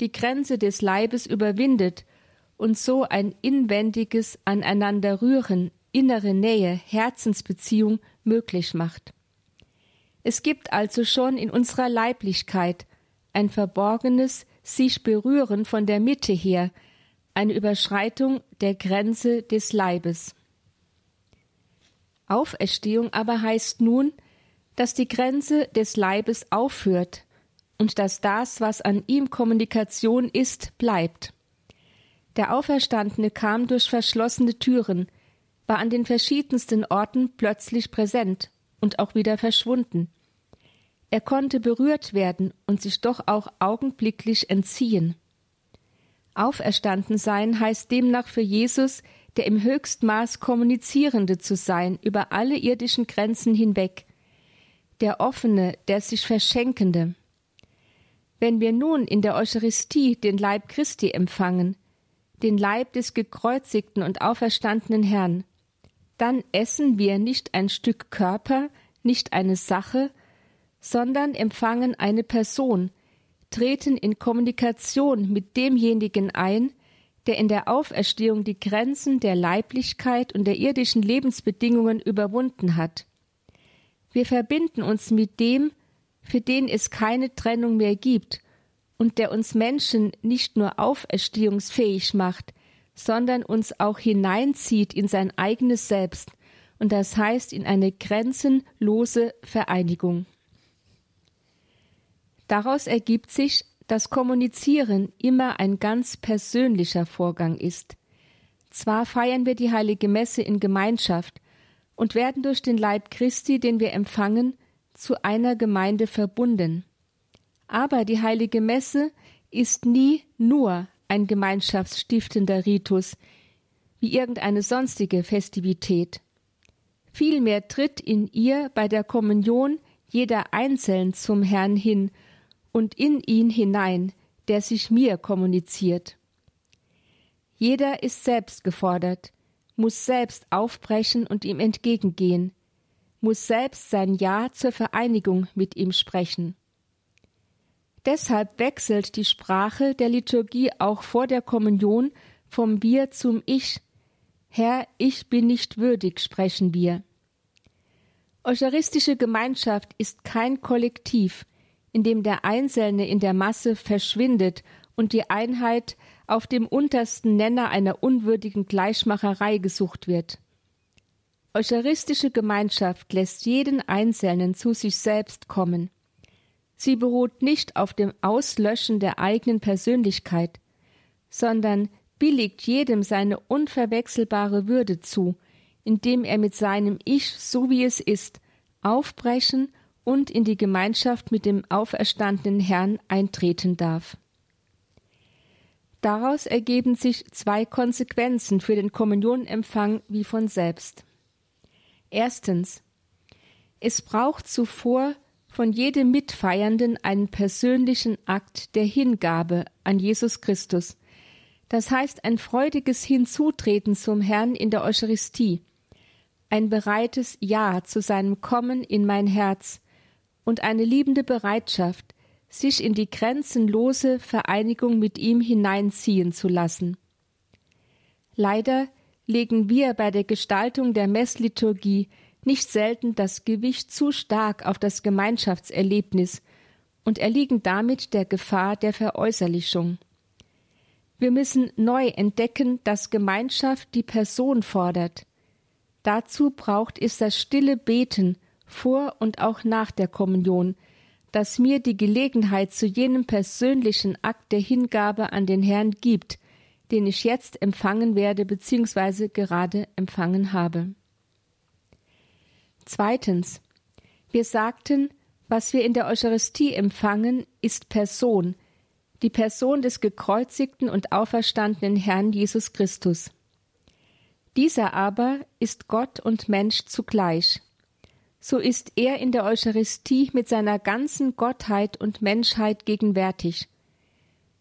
[0.00, 2.04] die Grenze des Leibes überwindet
[2.56, 9.12] und so ein inwendiges Aneinanderrühren, innere Nähe, Herzensbeziehung möglich macht.
[10.22, 12.86] Es gibt also schon in unserer Leiblichkeit
[13.32, 16.70] ein verborgenes sich berühren von der Mitte her,
[17.34, 20.34] eine Überschreitung der Grenze des Leibes.
[22.26, 24.12] Auferstehung aber heißt nun,
[24.74, 27.25] dass die Grenze des Leibes aufhört
[27.78, 31.32] und dass das, was an ihm Kommunikation ist, bleibt.
[32.36, 35.08] Der Auferstandene kam durch verschlossene Türen,
[35.66, 38.50] war an den verschiedensten Orten plötzlich präsent
[38.80, 40.08] und auch wieder verschwunden.
[41.10, 45.14] Er konnte berührt werden und sich doch auch augenblicklich entziehen.
[46.34, 49.02] Auferstanden sein heißt demnach für Jesus,
[49.36, 54.04] der im Höchstmaß Kommunizierende zu sein, über alle irdischen Grenzen hinweg,
[55.00, 57.14] der Offene, der sich Verschenkende.
[58.38, 61.76] Wenn wir nun in der Eucharistie den Leib Christi empfangen,
[62.42, 65.44] den Leib des gekreuzigten und auferstandenen Herrn,
[66.18, 68.68] dann essen wir nicht ein Stück Körper,
[69.02, 70.10] nicht eine Sache,
[70.80, 72.90] sondern empfangen eine Person,
[73.50, 76.72] treten in Kommunikation mit demjenigen ein,
[77.26, 83.06] der in der Auferstehung die Grenzen der Leiblichkeit und der irdischen Lebensbedingungen überwunden hat.
[84.12, 85.72] Wir verbinden uns mit dem,
[86.26, 88.40] für den es keine Trennung mehr gibt
[88.98, 92.52] und der uns Menschen nicht nur auferstehungsfähig macht,
[92.94, 96.30] sondern uns auch hineinzieht in sein eigenes Selbst,
[96.78, 100.26] und das heißt in eine grenzenlose Vereinigung.
[102.48, 107.96] Daraus ergibt sich, dass Kommunizieren immer ein ganz persönlicher Vorgang ist.
[108.70, 111.40] Zwar feiern wir die heilige Messe in Gemeinschaft
[111.94, 114.58] und werden durch den Leib Christi, den wir empfangen,
[114.96, 116.84] zu einer Gemeinde verbunden.
[117.68, 119.12] Aber die heilige Messe
[119.50, 123.16] ist nie nur ein gemeinschaftsstiftender Ritus,
[124.00, 126.20] wie irgendeine sonstige Festivität.
[127.12, 129.78] Vielmehr tritt in ihr bei der Kommunion
[130.08, 132.10] jeder einzeln zum Herrn hin
[132.72, 134.12] und in ihn hinein,
[134.48, 136.18] der sich mir kommuniziert.
[137.56, 139.32] Jeder ist selbst gefordert,
[139.76, 142.52] muss selbst aufbrechen und ihm entgegengehen,
[143.20, 146.56] muss selbst sein Ja zur Vereinigung mit ihm sprechen.
[148.04, 152.12] Deshalb wechselt die Sprache der Liturgie auch vor der Kommunion
[152.48, 153.80] vom Wir zum Ich.
[154.48, 157.02] Herr, ich bin nicht würdig, sprechen wir.
[158.44, 161.46] Eucharistische Gemeinschaft ist kein Kollektiv,
[161.90, 164.62] in dem der Einzelne in der Masse verschwindet
[164.94, 165.96] und die Einheit
[166.28, 170.38] auf dem untersten Nenner einer unwürdigen Gleichmacherei gesucht wird.
[171.56, 175.88] Eucharistische Gemeinschaft lässt jeden Einzelnen zu sich selbst kommen.
[176.76, 180.60] Sie beruht nicht auf dem Auslöschen der eigenen Persönlichkeit,
[181.30, 181.88] sondern
[182.18, 185.36] billigt jedem seine unverwechselbare Würde zu,
[185.82, 188.38] indem er mit seinem Ich, so wie es ist,
[188.82, 189.72] aufbrechen
[190.04, 194.18] und in die Gemeinschaft mit dem auferstandenen Herrn eintreten darf.
[196.02, 201.06] Daraus ergeben sich zwei Konsequenzen für den Kommunionempfang wie von selbst.
[202.16, 202.82] Erstens.
[203.78, 205.14] Es braucht zuvor
[205.48, 210.96] von jedem Mitfeiernden einen persönlichen Akt der Hingabe an Jesus Christus,
[211.68, 215.60] das heißt ein freudiges Hinzutreten zum Herrn in der Eucharistie,
[216.48, 219.82] ein bereites Ja zu seinem Kommen in mein Herz,
[220.42, 222.14] und eine liebende Bereitschaft,
[222.48, 226.96] sich in die grenzenlose Vereinigung mit ihm hineinziehen zu lassen.
[228.36, 228.88] Leider
[229.26, 232.08] legen wir bei der Gestaltung der Messliturgie
[232.44, 236.42] nicht selten das Gewicht zu stark auf das Gemeinschaftserlebnis
[237.04, 239.98] und erliegen damit der Gefahr der Veräußerlichung.
[241.18, 245.26] Wir müssen neu entdecken, dass Gemeinschaft die Person fordert.
[246.02, 250.76] Dazu braucht es das stille Beten vor und auch nach der Kommunion,
[251.32, 256.38] das mir die Gelegenheit zu jenem persönlichen Akt der Hingabe an den Herrn gibt,
[256.90, 259.28] den ich jetzt empfangen werde bzw.
[259.28, 260.94] gerade empfangen habe.
[262.84, 263.60] Zweitens.
[264.30, 265.10] Wir sagten,
[265.48, 268.54] was wir in der Eucharistie empfangen, ist Person,
[269.22, 273.30] die Person des gekreuzigten und auferstandenen Herrn Jesus Christus.
[274.56, 277.62] Dieser aber ist Gott und Mensch zugleich
[278.48, 283.68] so ist er in der Eucharistie mit seiner ganzen Gottheit und Menschheit gegenwärtig.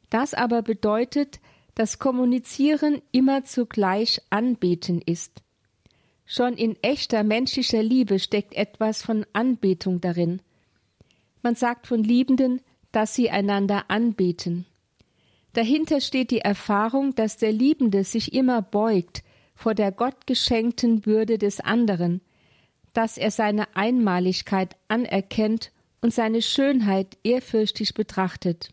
[0.09, 1.39] Das aber bedeutet,
[1.75, 5.43] dass Kommunizieren immer zugleich Anbeten ist.
[6.25, 10.41] Schon in echter menschlicher Liebe steckt etwas von Anbetung darin.
[11.43, 12.61] Man sagt von Liebenden,
[12.91, 14.65] dass sie einander anbeten.
[15.53, 19.23] Dahinter steht die Erfahrung, dass der Liebende sich immer beugt
[19.53, 22.21] vor der gottgeschenkten Würde des anderen,
[22.93, 25.71] dass er seine Einmaligkeit anerkennt
[26.01, 28.69] und seine Schönheit ehrfürchtig betrachtet.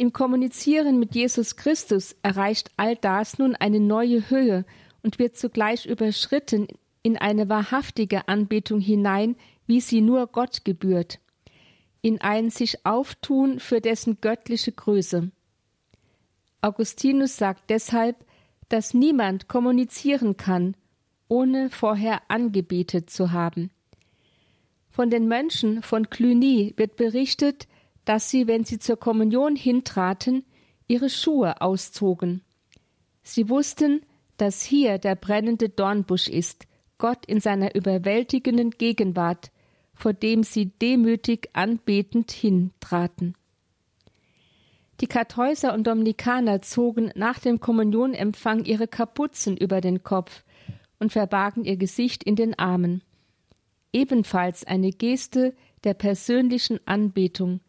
[0.00, 4.64] Im Kommunizieren mit Jesus Christus erreicht all das nun eine neue Höhe
[5.02, 6.68] und wird zugleich überschritten
[7.02, 9.36] in eine wahrhaftige Anbetung hinein,
[9.66, 11.20] wie sie nur Gott gebührt,
[12.00, 15.32] in ein sich auftun für dessen göttliche Größe.
[16.62, 18.16] Augustinus sagt deshalb,
[18.70, 20.78] dass niemand kommunizieren kann,
[21.28, 23.70] ohne vorher angebetet zu haben.
[24.88, 27.68] Von den Mönchen von Cluny wird berichtet,
[28.10, 30.44] dass sie, wenn sie zur Kommunion hintraten,
[30.88, 32.42] ihre Schuhe auszogen.
[33.22, 34.00] Sie wussten,
[34.36, 36.66] dass hier der brennende Dornbusch ist,
[36.98, 39.52] Gott in seiner überwältigenden Gegenwart,
[39.94, 43.36] vor dem sie demütig anbetend hintraten.
[45.00, 50.42] Die Kartäuser und Dominikaner zogen nach dem Kommunionempfang ihre Kapuzen über den Kopf
[50.98, 53.04] und verbargen ihr Gesicht in den Armen.
[53.92, 55.54] Ebenfalls eine Geste
[55.84, 57.60] der persönlichen Anbetung,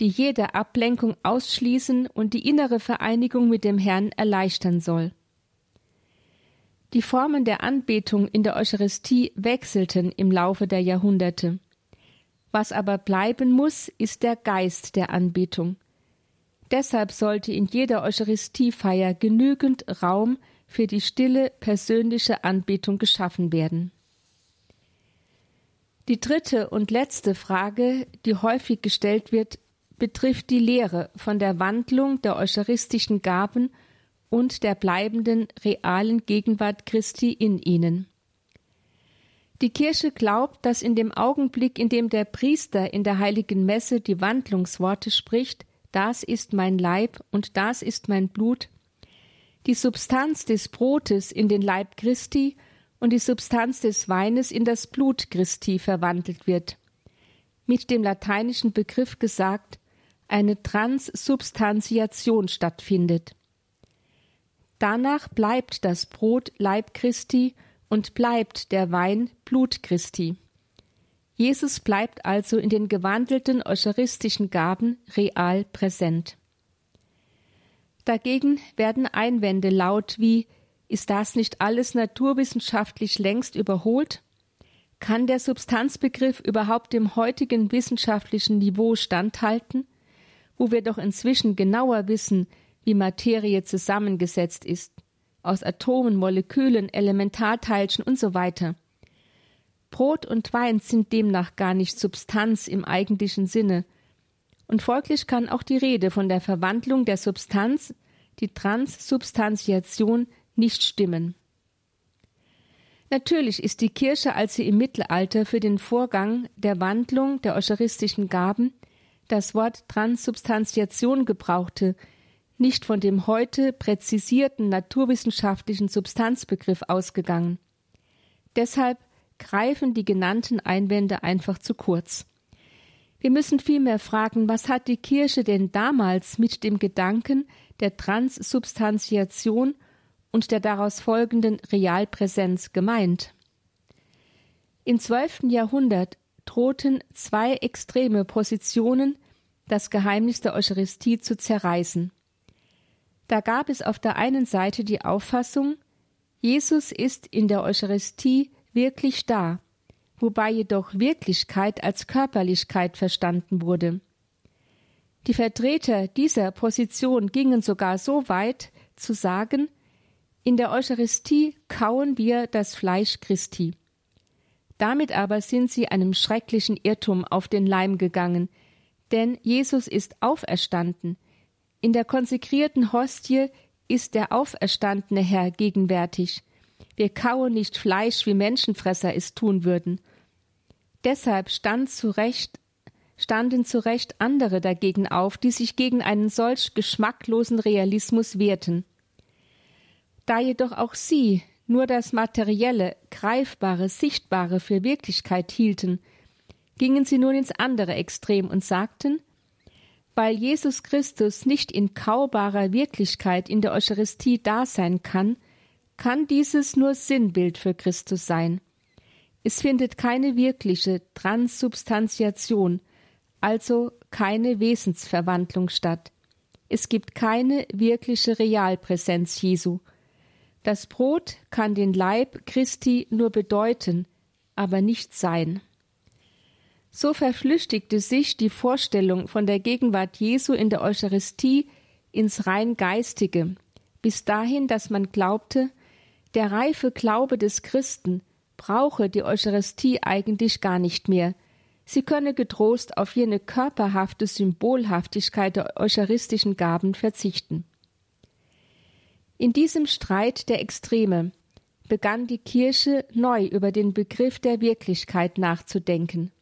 [0.00, 5.12] die jede Ablenkung ausschließen und die innere Vereinigung mit dem Herrn erleichtern soll.
[6.94, 11.58] Die Formen der Anbetung in der Eucharistie wechselten im Laufe der Jahrhunderte.
[12.50, 15.76] Was aber bleiben muss, ist der Geist der Anbetung.
[16.70, 23.90] Deshalb sollte in jeder Eucharistiefeier genügend Raum für die stille persönliche Anbetung geschaffen werden.
[26.08, 29.58] Die dritte und letzte Frage, die häufig gestellt wird,
[29.98, 33.70] betrifft die Lehre von der Wandlung der eucharistischen Gaben
[34.30, 38.06] und der bleibenden realen Gegenwart Christi in ihnen.
[39.60, 44.00] Die Kirche glaubt, dass in dem Augenblick, in dem der Priester in der heiligen Messe
[44.00, 48.68] die Wandlungsworte spricht, das ist mein Leib und das ist mein Blut,
[49.66, 52.56] die Substanz des Brotes in den Leib Christi
[53.00, 56.76] und die Substanz des Weines in das Blut Christi verwandelt wird.
[57.66, 59.78] Mit dem lateinischen Begriff gesagt,
[60.28, 63.34] eine Transsubstantiation stattfindet.
[64.78, 67.54] Danach bleibt das Brot Leib Christi
[67.88, 70.36] und bleibt der Wein Blut Christi.
[71.34, 76.36] Jesus bleibt also in den gewandelten eucharistischen Gaben real präsent.
[78.04, 80.46] Dagegen werden Einwände laut wie
[80.88, 84.22] ist das nicht alles naturwissenschaftlich längst überholt?
[85.00, 89.86] Kann der Substanzbegriff überhaupt dem heutigen wissenschaftlichen Niveau standhalten,
[90.58, 92.46] wo wir doch inzwischen genauer wissen,
[92.84, 94.92] wie Materie zusammengesetzt ist,
[95.42, 98.74] aus Atomen, Molekülen, Elementarteilchen und so weiter.
[99.90, 103.84] Brot und Wein sind demnach gar nicht Substanz im eigentlichen Sinne,
[104.66, 107.94] und folglich kann auch die Rede von der Verwandlung der Substanz,
[108.38, 111.34] die Transsubstantiation, nicht stimmen.
[113.10, 118.28] Natürlich ist die Kirche, als sie im Mittelalter für den Vorgang der Wandlung der eucharistischen
[118.28, 118.74] Gaben
[119.28, 121.94] das Wort Transsubstantiation gebrauchte,
[122.56, 127.58] nicht von dem heute präzisierten naturwissenschaftlichen Substanzbegriff ausgegangen.
[128.56, 128.98] Deshalb
[129.38, 132.26] greifen die genannten Einwände einfach zu kurz.
[133.20, 137.46] Wir müssen vielmehr fragen, was hat die Kirche denn damals mit dem Gedanken
[137.80, 139.74] der Transsubstantiation
[140.30, 143.34] und der daraus folgenden Realpräsenz gemeint?
[144.84, 146.16] Im zwölften Jahrhundert
[146.48, 149.18] drohten zwei extreme Positionen,
[149.66, 152.10] das Geheimnis der Eucharistie zu zerreißen.
[153.26, 155.76] Da gab es auf der einen Seite die Auffassung,
[156.40, 159.60] Jesus ist in der Eucharistie wirklich da,
[160.16, 164.00] wobei jedoch Wirklichkeit als Körperlichkeit verstanden wurde.
[165.26, 169.68] Die Vertreter dieser Position gingen sogar so weit zu sagen,
[170.44, 173.74] in der Eucharistie kauen wir das Fleisch Christi.
[174.78, 178.48] Damit aber sind sie einem schrecklichen Irrtum auf den Leim gegangen,
[179.10, 181.16] denn Jesus ist auferstanden,
[181.80, 183.48] in der konsekrierten Hostie
[183.86, 186.42] ist der auferstandene Herr gegenwärtig.
[186.96, 190.00] Wir kauen nicht Fleisch, wie Menschenfresser es tun würden.
[191.04, 192.58] Deshalb stand zu Recht,
[193.16, 198.84] standen zu Recht andere dagegen auf, die sich gegen einen solch geschmacklosen Realismus wehrten.
[200.26, 206.00] Da jedoch auch sie nur das Materielle, Greifbare, Sichtbare für Wirklichkeit hielten,
[206.78, 209.20] gingen sie nun ins andere Extrem und sagten,
[210.14, 215.36] weil Jesus Christus nicht in kaubarer Wirklichkeit in der Eucharistie da sein kann,
[215.96, 218.60] kann dieses nur Sinnbild für Christus sein.
[219.44, 222.80] Es findet keine wirkliche Transsubstantiation,
[223.40, 226.10] also keine Wesensverwandlung statt.
[226.68, 229.78] Es gibt keine wirkliche Realpräsenz Jesu.
[230.68, 234.06] Das Brot kann den Leib Christi nur bedeuten,
[234.54, 235.62] aber nicht sein.
[236.90, 241.70] So verflüchtigte sich die Vorstellung von der Gegenwart Jesu in der Eucharistie
[242.12, 243.54] ins rein Geistige,
[244.02, 245.70] bis dahin, dass man glaubte,
[246.34, 248.20] der reife Glaube des Christen
[248.58, 251.34] brauche die Eucharistie eigentlich gar nicht mehr,
[251.86, 257.64] sie könne getrost auf jene körperhafte Symbolhaftigkeit der eucharistischen Gaben verzichten.
[259.38, 261.30] In diesem Streit der Extreme
[261.88, 266.32] begann die Kirche neu über den Begriff der Wirklichkeit nachzudenken.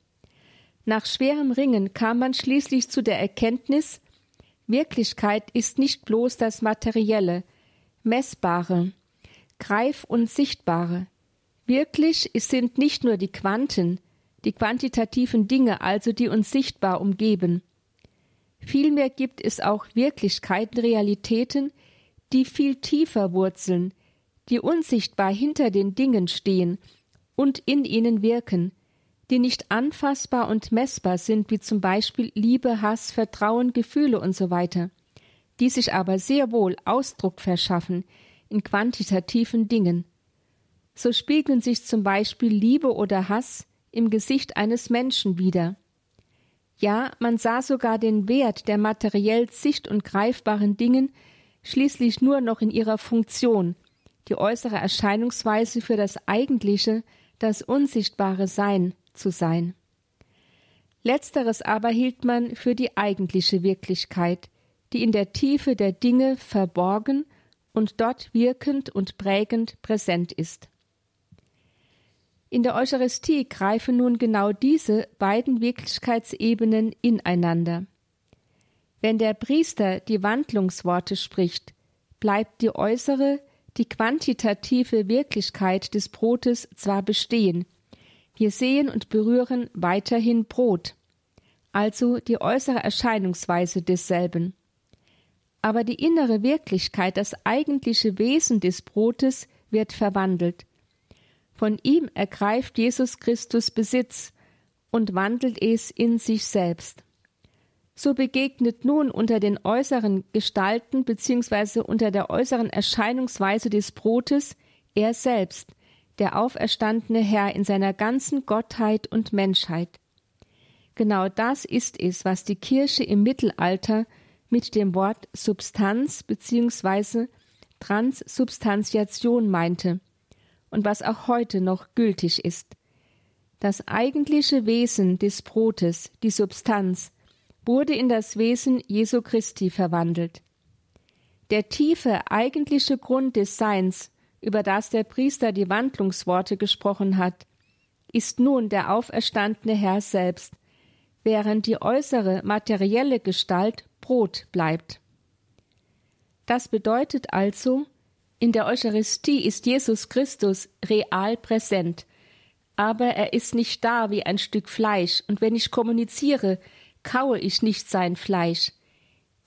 [0.87, 4.01] Nach schwerem Ringen kam man schließlich zu der Erkenntnis,
[4.67, 7.45] Wirklichkeit ist nicht bloß das Materielle,
[8.03, 8.93] Messbare,
[9.59, 11.07] Greif- und Sichtbare.
[11.67, 14.01] Wirklich sind nicht nur die Quanten,
[14.45, 17.63] die quantitativen Dinge also, die uns sichtbar umgeben.
[18.59, 21.73] Vielmehr gibt es auch Wirklichkeiten, Realitäten,
[22.33, 23.95] die viel tiefer wurzeln,
[24.49, 26.79] die unsichtbar hinter den Dingen stehen
[27.35, 28.73] und in ihnen wirken,
[29.31, 34.51] die nicht anfassbar und messbar sind, wie zum Beispiel Liebe, Hass, Vertrauen, Gefühle und so
[35.59, 38.05] die sich aber sehr wohl Ausdruck verschaffen
[38.49, 40.05] in quantitativen Dingen.
[40.95, 45.77] So spiegeln sich zum Beispiel Liebe oder Hass im Gesicht eines Menschen wider.
[46.79, 51.13] Ja, man sah sogar den Wert der materiell sicht- und greifbaren Dingen
[51.67, 53.75] schließlich nur noch in ihrer Funktion,
[54.29, 57.03] die äußere Erscheinungsweise für das eigentliche,
[57.39, 59.75] das unsichtbare Sein zu sein.
[61.03, 64.49] Letzteres aber hielt man für die eigentliche Wirklichkeit,
[64.93, 67.27] die in der Tiefe der Dinge verborgen
[67.73, 70.69] und dort wirkend und prägend präsent ist.
[72.49, 77.87] In der Eucharistie greifen nun genau diese beiden Wirklichkeitsebenen ineinander.
[79.01, 81.75] Wenn der Priester die Wandlungsworte spricht,
[82.21, 83.41] bleibt die äußere,
[83.77, 87.67] die quantitative Wirklichkeit des Brotes zwar bestehen,
[88.37, 90.95] wir sehen und berühren weiterhin Brot,
[91.73, 94.55] also die äußere Erscheinungsweise desselben.
[95.63, 100.67] Aber die innere Wirklichkeit, das eigentliche Wesen des Brotes wird verwandelt,
[101.55, 104.35] von ihm ergreift Jesus Christus Besitz
[104.91, 107.03] und wandelt es in sich selbst.
[107.99, 111.81] So begegnet nun unter den äußeren Gestalten bzw.
[111.81, 114.55] unter der äußeren Erscheinungsweise des Brotes
[114.95, 115.73] er selbst,
[116.19, 119.99] der auferstandene Herr in seiner ganzen Gottheit und Menschheit.
[120.95, 124.07] Genau das ist es, was die Kirche im Mittelalter
[124.51, 127.29] mit dem Wort Substanz bzw.
[127.81, 130.01] Transsubstantiation meinte
[130.71, 132.75] und was auch heute noch gültig ist.
[133.59, 137.11] Das eigentliche Wesen des Brotes, die Substanz,
[137.67, 140.41] wurde in das Wesen Jesu Christi verwandelt.
[141.51, 144.11] Der tiefe eigentliche Grund des Seins,
[144.41, 147.47] über das der Priester die Wandlungsworte gesprochen hat,
[148.13, 150.55] ist nun der auferstandene Herr selbst,
[151.25, 155.01] während die äußere materielle Gestalt Brot bleibt.
[156.47, 157.87] Das bedeutet also,
[158.39, 162.07] in der Eucharistie ist Jesus Christus real präsent,
[162.77, 166.61] aber er ist nicht da wie ein Stück Fleisch, und wenn ich kommuniziere,
[167.07, 168.73] kaue ich nicht sein Fleisch.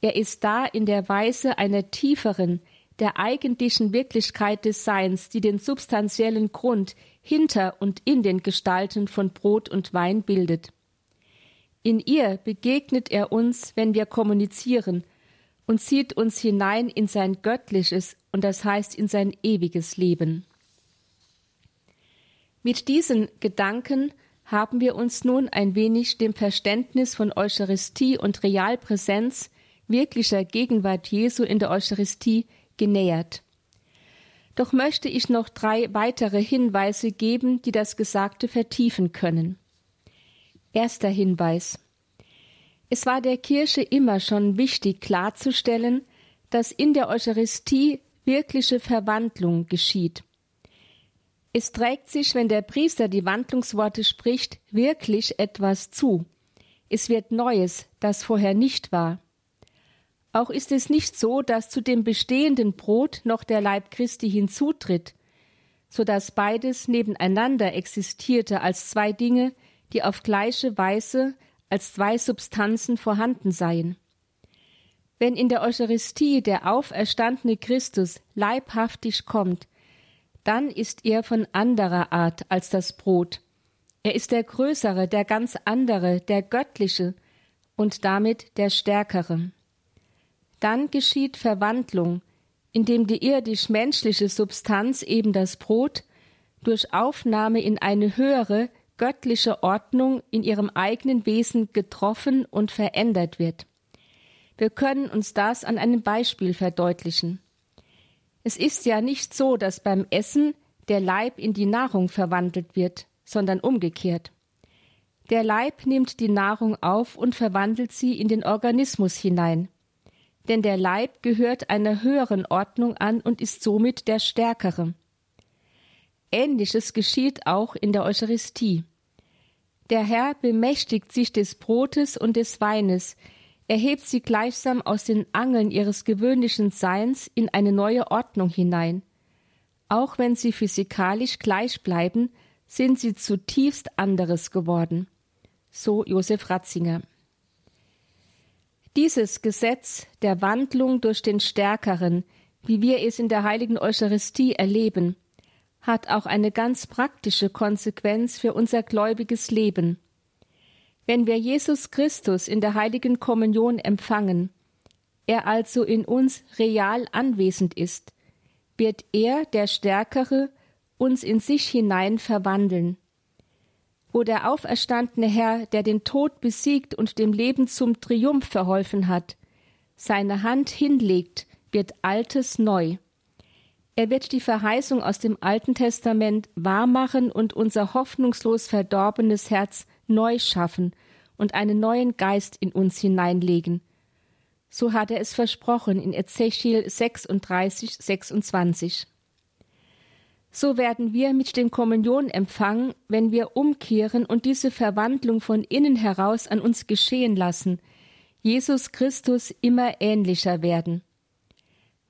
[0.02, 2.62] Er ist da in der Weise einer tieferen,
[3.00, 9.32] der eigentlichen Wirklichkeit des Seins, die den substanziellen Grund hinter und in den Gestalten von
[9.32, 10.70] Brot und Wein bildet.
[11.84, 15.04] In ihr begegnet er uns, wenn wir kommunizieren,
[15.66, 20.46] und zieht uns hinein in sein göttliches und das heißt in sein ewiges Leben.
[22.64, 24.12] Mit diesen Gedanken
[24.52, 29.52] haben wir uns nun ein wenig dem Verständnis von Eucharistie und Realpräsenz
[29.88, 32.48] wirklicher Gegenwart Jesu in der Eucharistie
[32.78, 33.44] genähert.
[34.56, 39.60] Doch möchte ich noch drei weitere Hinweise geben, die das Gesagte vertiefen können.
[40.74, 41.80] Erster Hinweis.
[42.90, 46.06] Es war der Kirche immer schon wichtig klarzustellen,
[46.50, 50.24] dass in der Eucharistie wirkliche Verwandlung geschieht.
[51.52, 56.26] Es trägt sich, wenn der Priester die Wandlungsworte spricht, wirklich etwas zu.
[56.90, 59.20] Es wird Neues, das vorher nicht war.
[60.32, 65.16] Auch ist es nicht so, dass zu dem bestehenden Brot noch der Leib Christi hinzutritt,
[65.90, 69.54] so dass beides nebeneinander existierte als zwei Dinge,
[69.92, 71.34] die auf gleiche Weise
[71.70, 73.98] als zwei Substanzen vorhanden seien.
[75.18, 79.68] Wenn in der Eucharistie der auferstandene Christus leibhaftig kommt,
[80.50, 83.42] dann ist er von anderer Art als das Brot.
[84.02, 87.14] Er ist der Größere, der ganz andere, der Göttliche
[87.76, 89.52] und damit der Stärkere.
[90.60, 92.24] Dann geschieht Verwandlung,
[92.72, 96.04] indem die irdisch-menschliche Substanz, eben das Brot,
[96.64, 103.68] durch Aufnahme in eine höhere, göttliche Ordnung in ihrem eigenen Wesen getroffen und verändert wird.
[104.58, 107.40] Wir können uns das an einem Beispiel verdeutlichen.
[108.44, 110.54] Es ist ja nicht so, dass beim Essen
[110.88, 114.32] der Leib in die Nahrung verwandelt wird, sondern umgekehrt.
[115.30, 119.70] Der Leib nimmt die Nahrung auf und verwandelt sie in den Organismus hinein.
[120.48, 124.96] Denn der Leib gehört einer höheren Ordnung an und ist somit der stärkere.
[126.32, 128.84] Ähnliches geschieht auch in der Eucharistie.
[129.92, 133.16] Der Herr bemächtigt sich des Brotes und des Weines,
[133.70, 139.04] er hebt sie gleichsam aus den Angeln ihres gewöhnlichen Seins in eine neue Ordnung hinein.
[139.90, 142.32] Auch wenn sie physikalisch gleich bleiben,
[142.66, 145.08] sind sie zutiefst anderes geworden.
[145.70, 147.04] So Josef Ratzinger.
[148.98, 152.24] Dieses Gesetz der Wandlung durch den Stärkeren,
[152.64, 155.16] wie wir es in der heiligen Eucharistie erleben,
[155.80, 160.00] hat auch eine ganz praktische Konsequenz für unser gläubiges Leben.
[161.10, 164.52] Wenn wir Jesus Christus in der heiligen Kommunion empfangen,
[165.26, 168.14] er also in uns real anwesend ist,
[168.78, 170.52] wird er, der Stärkere,
[171.00, 172.96] uns in sich hinein verwandeln.
[174.12, 179.36] Wo der auferstandene Herr, der den Tod besiegt und dem Leben zum Triumph verholfen hat,
[179.96, 182.98] seine Hand hinlegt, wird Altes neu.
[183.96, 190.40] Er wird die Verheißung aus dem Alten Testament wahrmachen und unser hoffnungslos verdorbenes Herz neu
[190.40, 190.94] schaffen
[191.38, 193.82] und einen neuen Geist in uns hineinlegen.
[194.70, 199.08] So hat er es versprochen in Ezechiel 36, 26.
[200.52, 206.48] So werden wir mit dem Kommunionempfang, wenn wir umkehren und diese Verwandlung von innen heraus
[206.48, 207.80] an uns geschehen lassen,
[208.42, 211.04] Jesus Christus immer ähnlicher werden.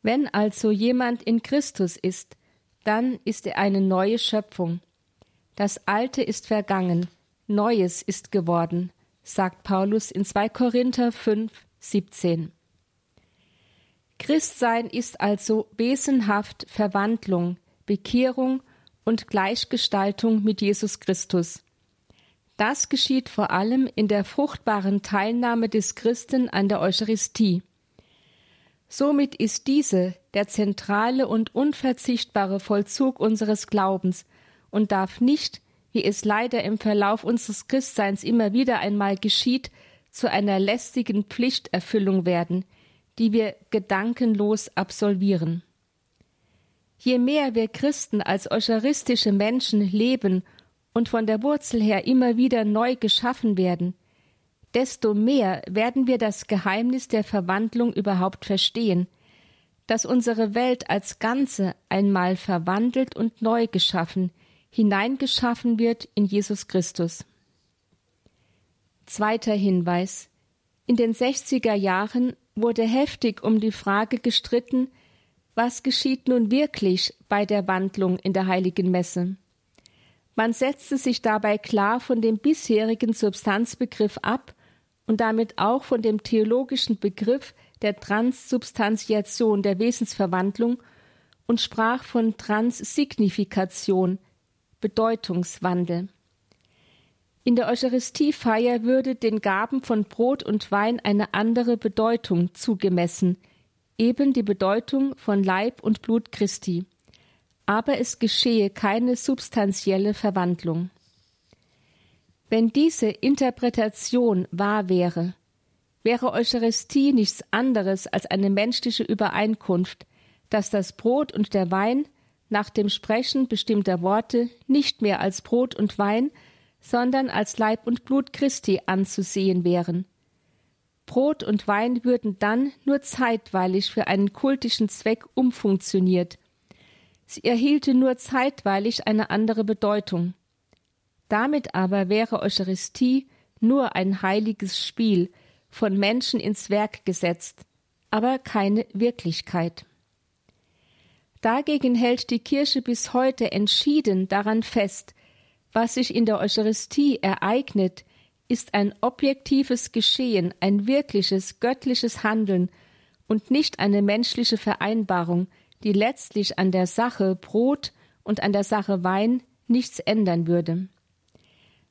[0.01, 2.37] Wenn also jemand in Christus ist,
[2.83, 4.79] dann ist er eine neue Schöpfung.
[5.55, 7.09] Das Alte ist vergangen,
[7.49, 8.91] Neues ist geworden,
[9.23, 12.51] sagt Paulus in 2 Korinther 5, 17.
[14.19, 18.61] Christsein ist also wesenhaft Verwandlung, Bekehrung
[19.03, 21.63] und Gleichgestaltung mit Jesus Christus.
[22.55, 27.63] Das geschieht vor allem in der fruchtbaren Teilnahme des Christen an der Eucharistie.
[28.89, 34.25] Somit ist diese der zentrale und unverzichtbare Vollzug unseres Glaubens
[34.69, 35.61] und darf nicht
[35.91, 39.71] wie es leider im Verlauf unseres Christseins immer wieder einmal geschieht,
[40.11, 42.65] zu einer lästigen Pflichterfüllung werden,
[43.17, 45.63] die wir gedankenlos absolvieren.
[46.97, 50.43] Je mehr wir Christen als eucharistische Menschen leben
[50.93, 53.93] und von der Wurzel her immer wieder neu geschaffen werden,
[54.73, 59.07] desto mehr werden wir das Geheimnis der Verwandlung überhaupt verstehen,
[59.87, 64.31] dass unsere Welt als Ganze einmal verwandelt und neu geschaffen,
[64.69, 67.25] hineingeschaffen wird in Jesus Christus.
[69.05, 70.29] Zweiter Hinweis.
[70.85, 74.89] In den 60er Jahren wurde heftig um die Frage gestritten,
[75.55, 79.35] was geschieht nun wirklich bei der Wandlung in der heiligen Messe.
[80.35, 84.55] Man setzte sich dabei klar von dem bisherigen Substanzbegriff ab
[85.05, 90.81] und damit auch von dem theologischen Begriff der Transsubstantiation der Wesensverwandlung
[91.45, 94.19] und sprach von Transsignifikation,
[94.79, 96.09] Bedeutungswandel.
[97.43, 103.37] In der Eucharistiefeier würde den Gaben von Brot und Wein eine andere Bedeutung zugemessen,
[103.97, 106.85] eben die Bedeutung von Leib und Blut Christi.
[107.65, 110.89] Aber es geschehe keine substanzielle Verwandlung.
[112.49, 115.35] Wenn diese Interpretation wahr wäre,
[116.03, 120.05] wäre Eucharistie nichts anderes als eine menschliche Übereinkunft,
[120.49, 122.07] dass das Brot und der Wein
[122.49, 126.31] nach dem Sprechen bestimmter Worte nicht mehr als Brot und Wein,
[126.81, 130.05] sondern als Leib und Blut Christi anzusehen wären.
[131.05, 136.37] Brot und Wein würden dann nur zeitweilig für einen kultischen Zweck umfunktioniert.
[137.25, 140.33] Sie erhielten nur zeitweilig eine andere Bedeutung.
[141.27, 143.27] Damit aber wäre Eucharistie
[143.59, 145.31] nur ein heiliges Spiel,
[145.69, 147.61] von Menschen ins Werk gesetzt,
[148.11, 149.85] aber keine Wirklichkeit.
[151.41, 155.15] Dagegen hält die Kirche bis heute entschieden daran fest,
[155.71, 158.03] was sich in der Eucharistie ereignet,
[158.49, 162.69] ist ein objektives Geschehen, ein wirkliches göttliches Handeln
[163.27, 165.47] und nicht eine menschliche Vereinbarung,
[165.83, 170.89] die letztlich an der Sache Brot und an der Sache Wein nichts ändern würde.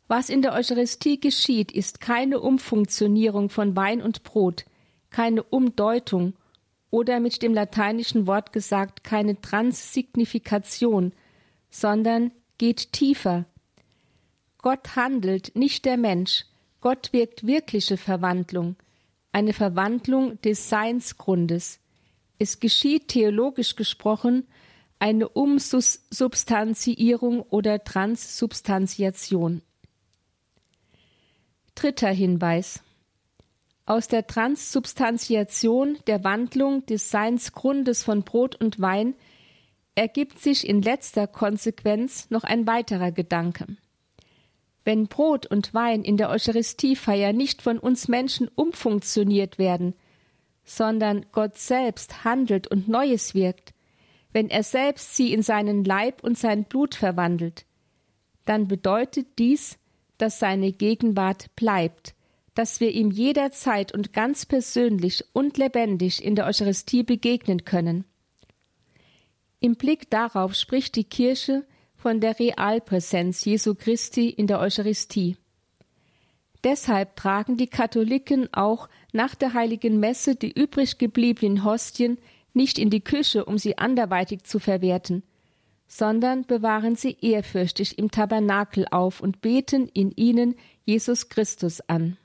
[0.08, 4.64] Was in der Eucharistie geschieht, ist keine Umfunktionierung von Wein und Brot,
[5.10, 6.34] keine Umdeutung
[6.90, 11.12] oder mit dem lateinischen Wort gesagt keine Transsignifikation,
[11.70, 13.44] sondern geht tiefer.
[14.58, 16.44] Gott handelt, nicht der Mensch.
[16.80, 18.74] Gott wirkt wirkliche Verwandlung,
[19.32, 21.78] eine Verwandlung des Seinsgrundes.
[22.38, 24.46] Es geschieht theologisch gesprochen
[25.00, 29.62] eine Umsubstanziierung oder Transsubstantiation.
[31.74, 32.80] Dritter Hinweis.
[33.88, 39.14] Aus der Transsubstantiation, der Wandlung des Seinsgrundes von Brot und Wein
[39.94, 43.64] ergibt sich in letzter Konsequenz noch ein weiterer Gedanke.
[44.84, 49.94] Wenn Brot und Wein in der Eucharistiefeier nicht von uns Menschen umfunktioniert werden,
[50.64, 53.72] sondern Gott selbst handelt und Neues wirkt,
[54.34, 57.64] wenn er selbst sie in seinen Leib und sein Blut verwandelt,
[58.44, 59.78] dann bedeutet dies,
[60.18, 62.14] dass seine Gegenwart bleibt,
[62.58, 68.04] dass wir ihm jederzeit und ganz persönlich und lebendig in der Eucharistie begegnen können.
[69.60, 75.36] Im Blick darauf spricht die Kirche von der Realpräsenz Jesu Christi in der Eucharistie.
[76.64, 82.18] Deshalb tragen die Katholiken auch nach der heiligen Messe die übrig gebliebenen Hostien
[82.54, 85.22] nicht in die Küche, um sie anderweitig zu verwerten,
[85.86, 92.18] sondern bewahren sie ehrfürchtig im Tabernakel auf und beten in ihnen Jesus Christus an.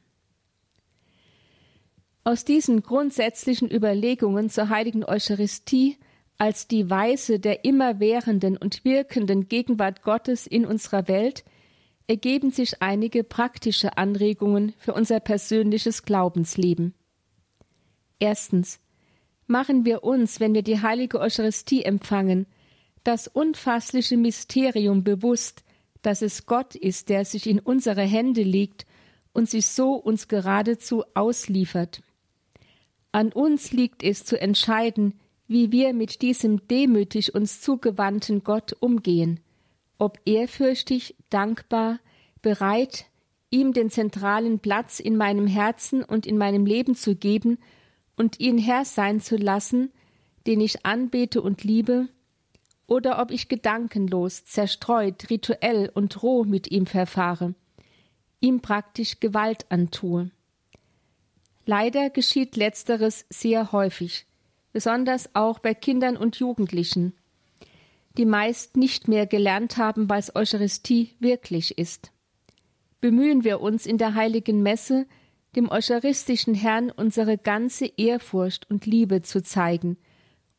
[2.25, 5.97] Aus diesen grundsätzlichen Überlegungen zur heiligen Eucharistie
[6.37, 11.43] als die Weise der immerwährenden und wirkenden Gegenwart Gottes in unserer Welt
[12.07, 16.93] ergeben sich einige praktische Anregungen für unser persönliches Glaubensleben.
[18.19, 18.79] Erstens
[19.47, 22.47] machen wir uns, wenn wir die heilige Eucharistie empfangen,
[23.03, 25.63] das unfassliche Mysterium bewusst,
[26.01, 28.85] dass es Gott ist, der sich in unsere Hände legt
[29.33, 32.01] und sich so uns geradezu ausliefert.
[33.13, 35.13] An uns liegt es zu entscheiden,
[35.47, 39.39] wie wir mit diesem demütig uns zugewandten Gott umgehen,
[39.99, 41.99] ob ehrfürchtig, dankbar,
[42.41, 43.05] bereit,
[43.51, 47.59] ihm den zentralen Platz in meinem Herzen und in meinem Leben zu geben
[48.17, 49.91] und ihn Herr sein zu lassen,
[50.47, 52.09] den ich anbete und liebe,
[52.87, 57.53] oder ob ich gedankenlos, zerstreut, rituell und roh mit ihm verfahre,
[58.39, 60.31] ihm praktisch Gewalt antue.
[61.65, 64.25] Leider geschieht letzteres sehr häufig,
[64.71, 67.13] besonders auch bei Kindern und Jugendlichen,
[68.17, 72.11] die meist nicht mehr gelernt haben, was Eucharistie wirklich ist.
[73.01, 75.07] Bemühen wir uns in der heiligen Messe,
[75.55, 79.97] dem eucharistischen Herrn unsere ganze Ehrfurcht und Liebe zu zeigen–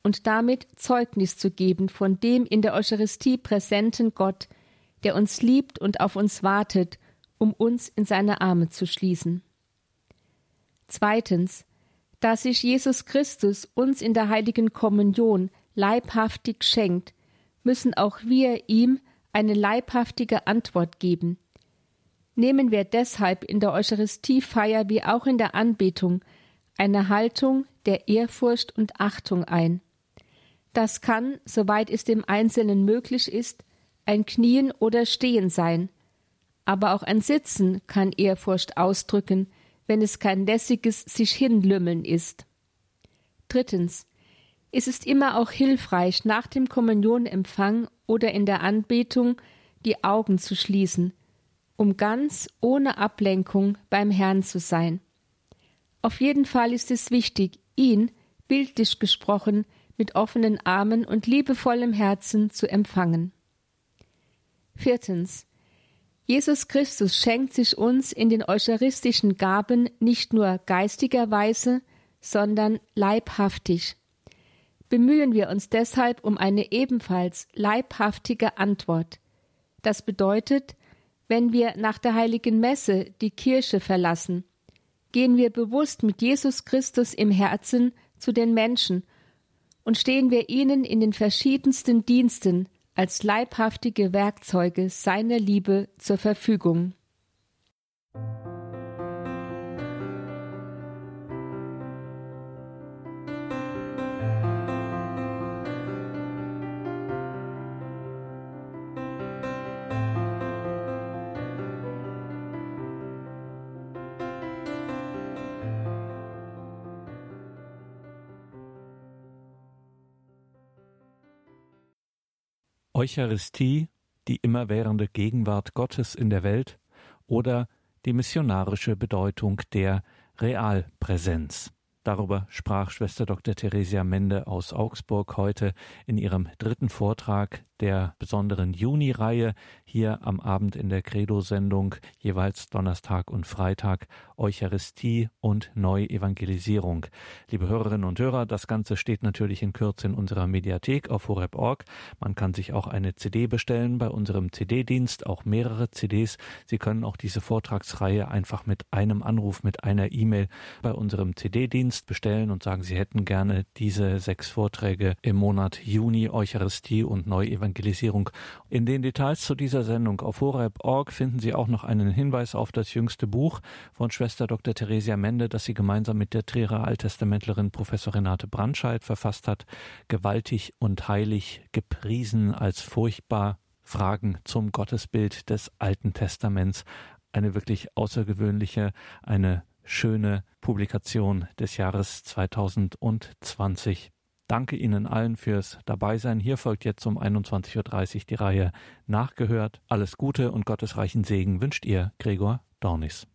[0.05, 4.49] und damit Zeugnis zu geben von dem in der Eucharistie präsenten Gott,
[5.03, 6.99] der uns liebt und auf uns wartet,
[7.39, 9.43] um uns in seine Arme zu schließen.
[10.95, 11.65] Zweitens,
[12.21, 17.13] da sich Jesus Christus uns in der heiligen Kommunion leibhaftig schenkt,
[17.65, 19.01] müssen auch wir ihm
[19.33, 21.37] eine leibhaftige Antwort geben.
[22.37, 26.25] Nehmen wir deshalb in der Eucharistiefeier wie auch in der Anbetung
[26.79, 29.81] eine Haltung der Ehrfurcht und Achtung ein.
[30.75, 33.65] Das kann, soweit es dem Einzelnen möglich ist,
[34.07, 35.89] ein Knien oder Stehen sein.
[36.65, 39.49] Aber auch ein Sitzen kann Ehrfurcht ausdrücken,
[39.87, 42.47] wenn es kein lässiges sich hinlümmeln ist.
[43.49, 44.07] Drittens.
[44.73, 49.41] Es ist immer auch hilfreich, nach dem Kommunionempfang oder in der Anbetung
[49.85, 51.13] die Augen zu schließen,
[51.77, 55.01] um ganz ohne Ablenkung beim Herrn zu sein.
[56.03, 58.11] Auf jeden Fall ist es wichtig, ihn,
[58.49, 59.65] bildlich gesprochen,
[59.97, 63.33] mit offenen Armen und liebevollem Herzen zu empfangen.
[64.75, 65.47] Viertens.
[66.27, 71.83] Jesus Christus schenkt sich uns in den eucharistischen Gaben nicht nur geistigerweise,
[72.21, 73.97] sondern leibhaftig.
[74.89, 79.19] Bemühen wir uns deshalb um eine ebenfalls leibhaftige Antwort.
[79.83, 80.77] Das bedeutet,
[81.29, 84.45] wenn wir nach der heiligen Messe die Kirche verlassen,
[85.13, 89.05] gehen wir bewusst mit Jesus Christus im Herzen zu den Menschen
[89.85, 96.95] und stehen wir ihnen in den verschiedensten Diensten als leibhaftige Werkzeuge seiner Liebe zur Verfügung.
[123.05, 123.91] Eucharistie,
[124.29, 126.79] die immerwährende Gegenwart Gottes in der Welt
[127.27, 127.69] oder
[128.07, 130.03] die missionarische Bedeutung der
[130.39, 131.71] Realpräsenz.
[132.05, 133.55] Darüber sprach Schwester Dr.
[133.55, 135.73] Theresia Mende aus Augsburg heute
[136.05, 143.31] in ihrem dritten Vortrag der besonderen Juni-Reihe hier am Abend in der Credo-Sendung, jeweils Donnerstag
[143.31, 147.07] und Freitag, Eucharistie und Neuevangelisierung.
[147.51, 151.85] Liebe Hörerinnen und Hörer, das Ganze steht natürlich in Kürze in unserer Mediathek auf horeb.org.
[152.21, 156.37] Man kann sich auch eine CD bestellen bei unserem CD-Dienst, auch mehrere CDs.
[156.67, 160.49] Sie können auch diese Vortragsreihe einfach mit einem Anruf, mit einer E-Mail
[160.83, 165.81] bei unserem CD-Dienst Dienst bestellen und sagen, Sie hätten gerne diese sechs Vorträge im Monat
[165.85, 168.31] Juni, Eucharistie und Neuevangelisierung.
[168.69, 172.73] In den Details zu dieser Sendung auf horeb.org finden Sie auch noch einen Hinweis auf
[172.73, 173.61] das jüngste Buch
[173.93, 174.75] von Schwester Dr.
[174.75, 179.65] Theresia Mende, das sie gemeinsam mit der Trierer Alttestamentlerin Professor Renate Brandscheid verfasst hat.
[180.09, 183.59] Gewaltig und heilig, gepriesen als furchtbar.
[183.87, 186.85] Fragen zum Gottesbild des Alten Testaments.
[187.33, 188.93] Eine wirklich außergewöhnliche,
[189.23, 194.11] eine schöne Publikation des Jahres 2020.
[194.47, 196.39] Danke Ihnen allen fürs Dabeisein.
[196.39, 198.73] Hier folgt jetzt um 21.30 Uhr die Reihe
[199.07, 199.81] Nachgehört.
[199.89, 203.27] Alles Gute und gottesreichen Segen wünscht ihr Gregor Dornis.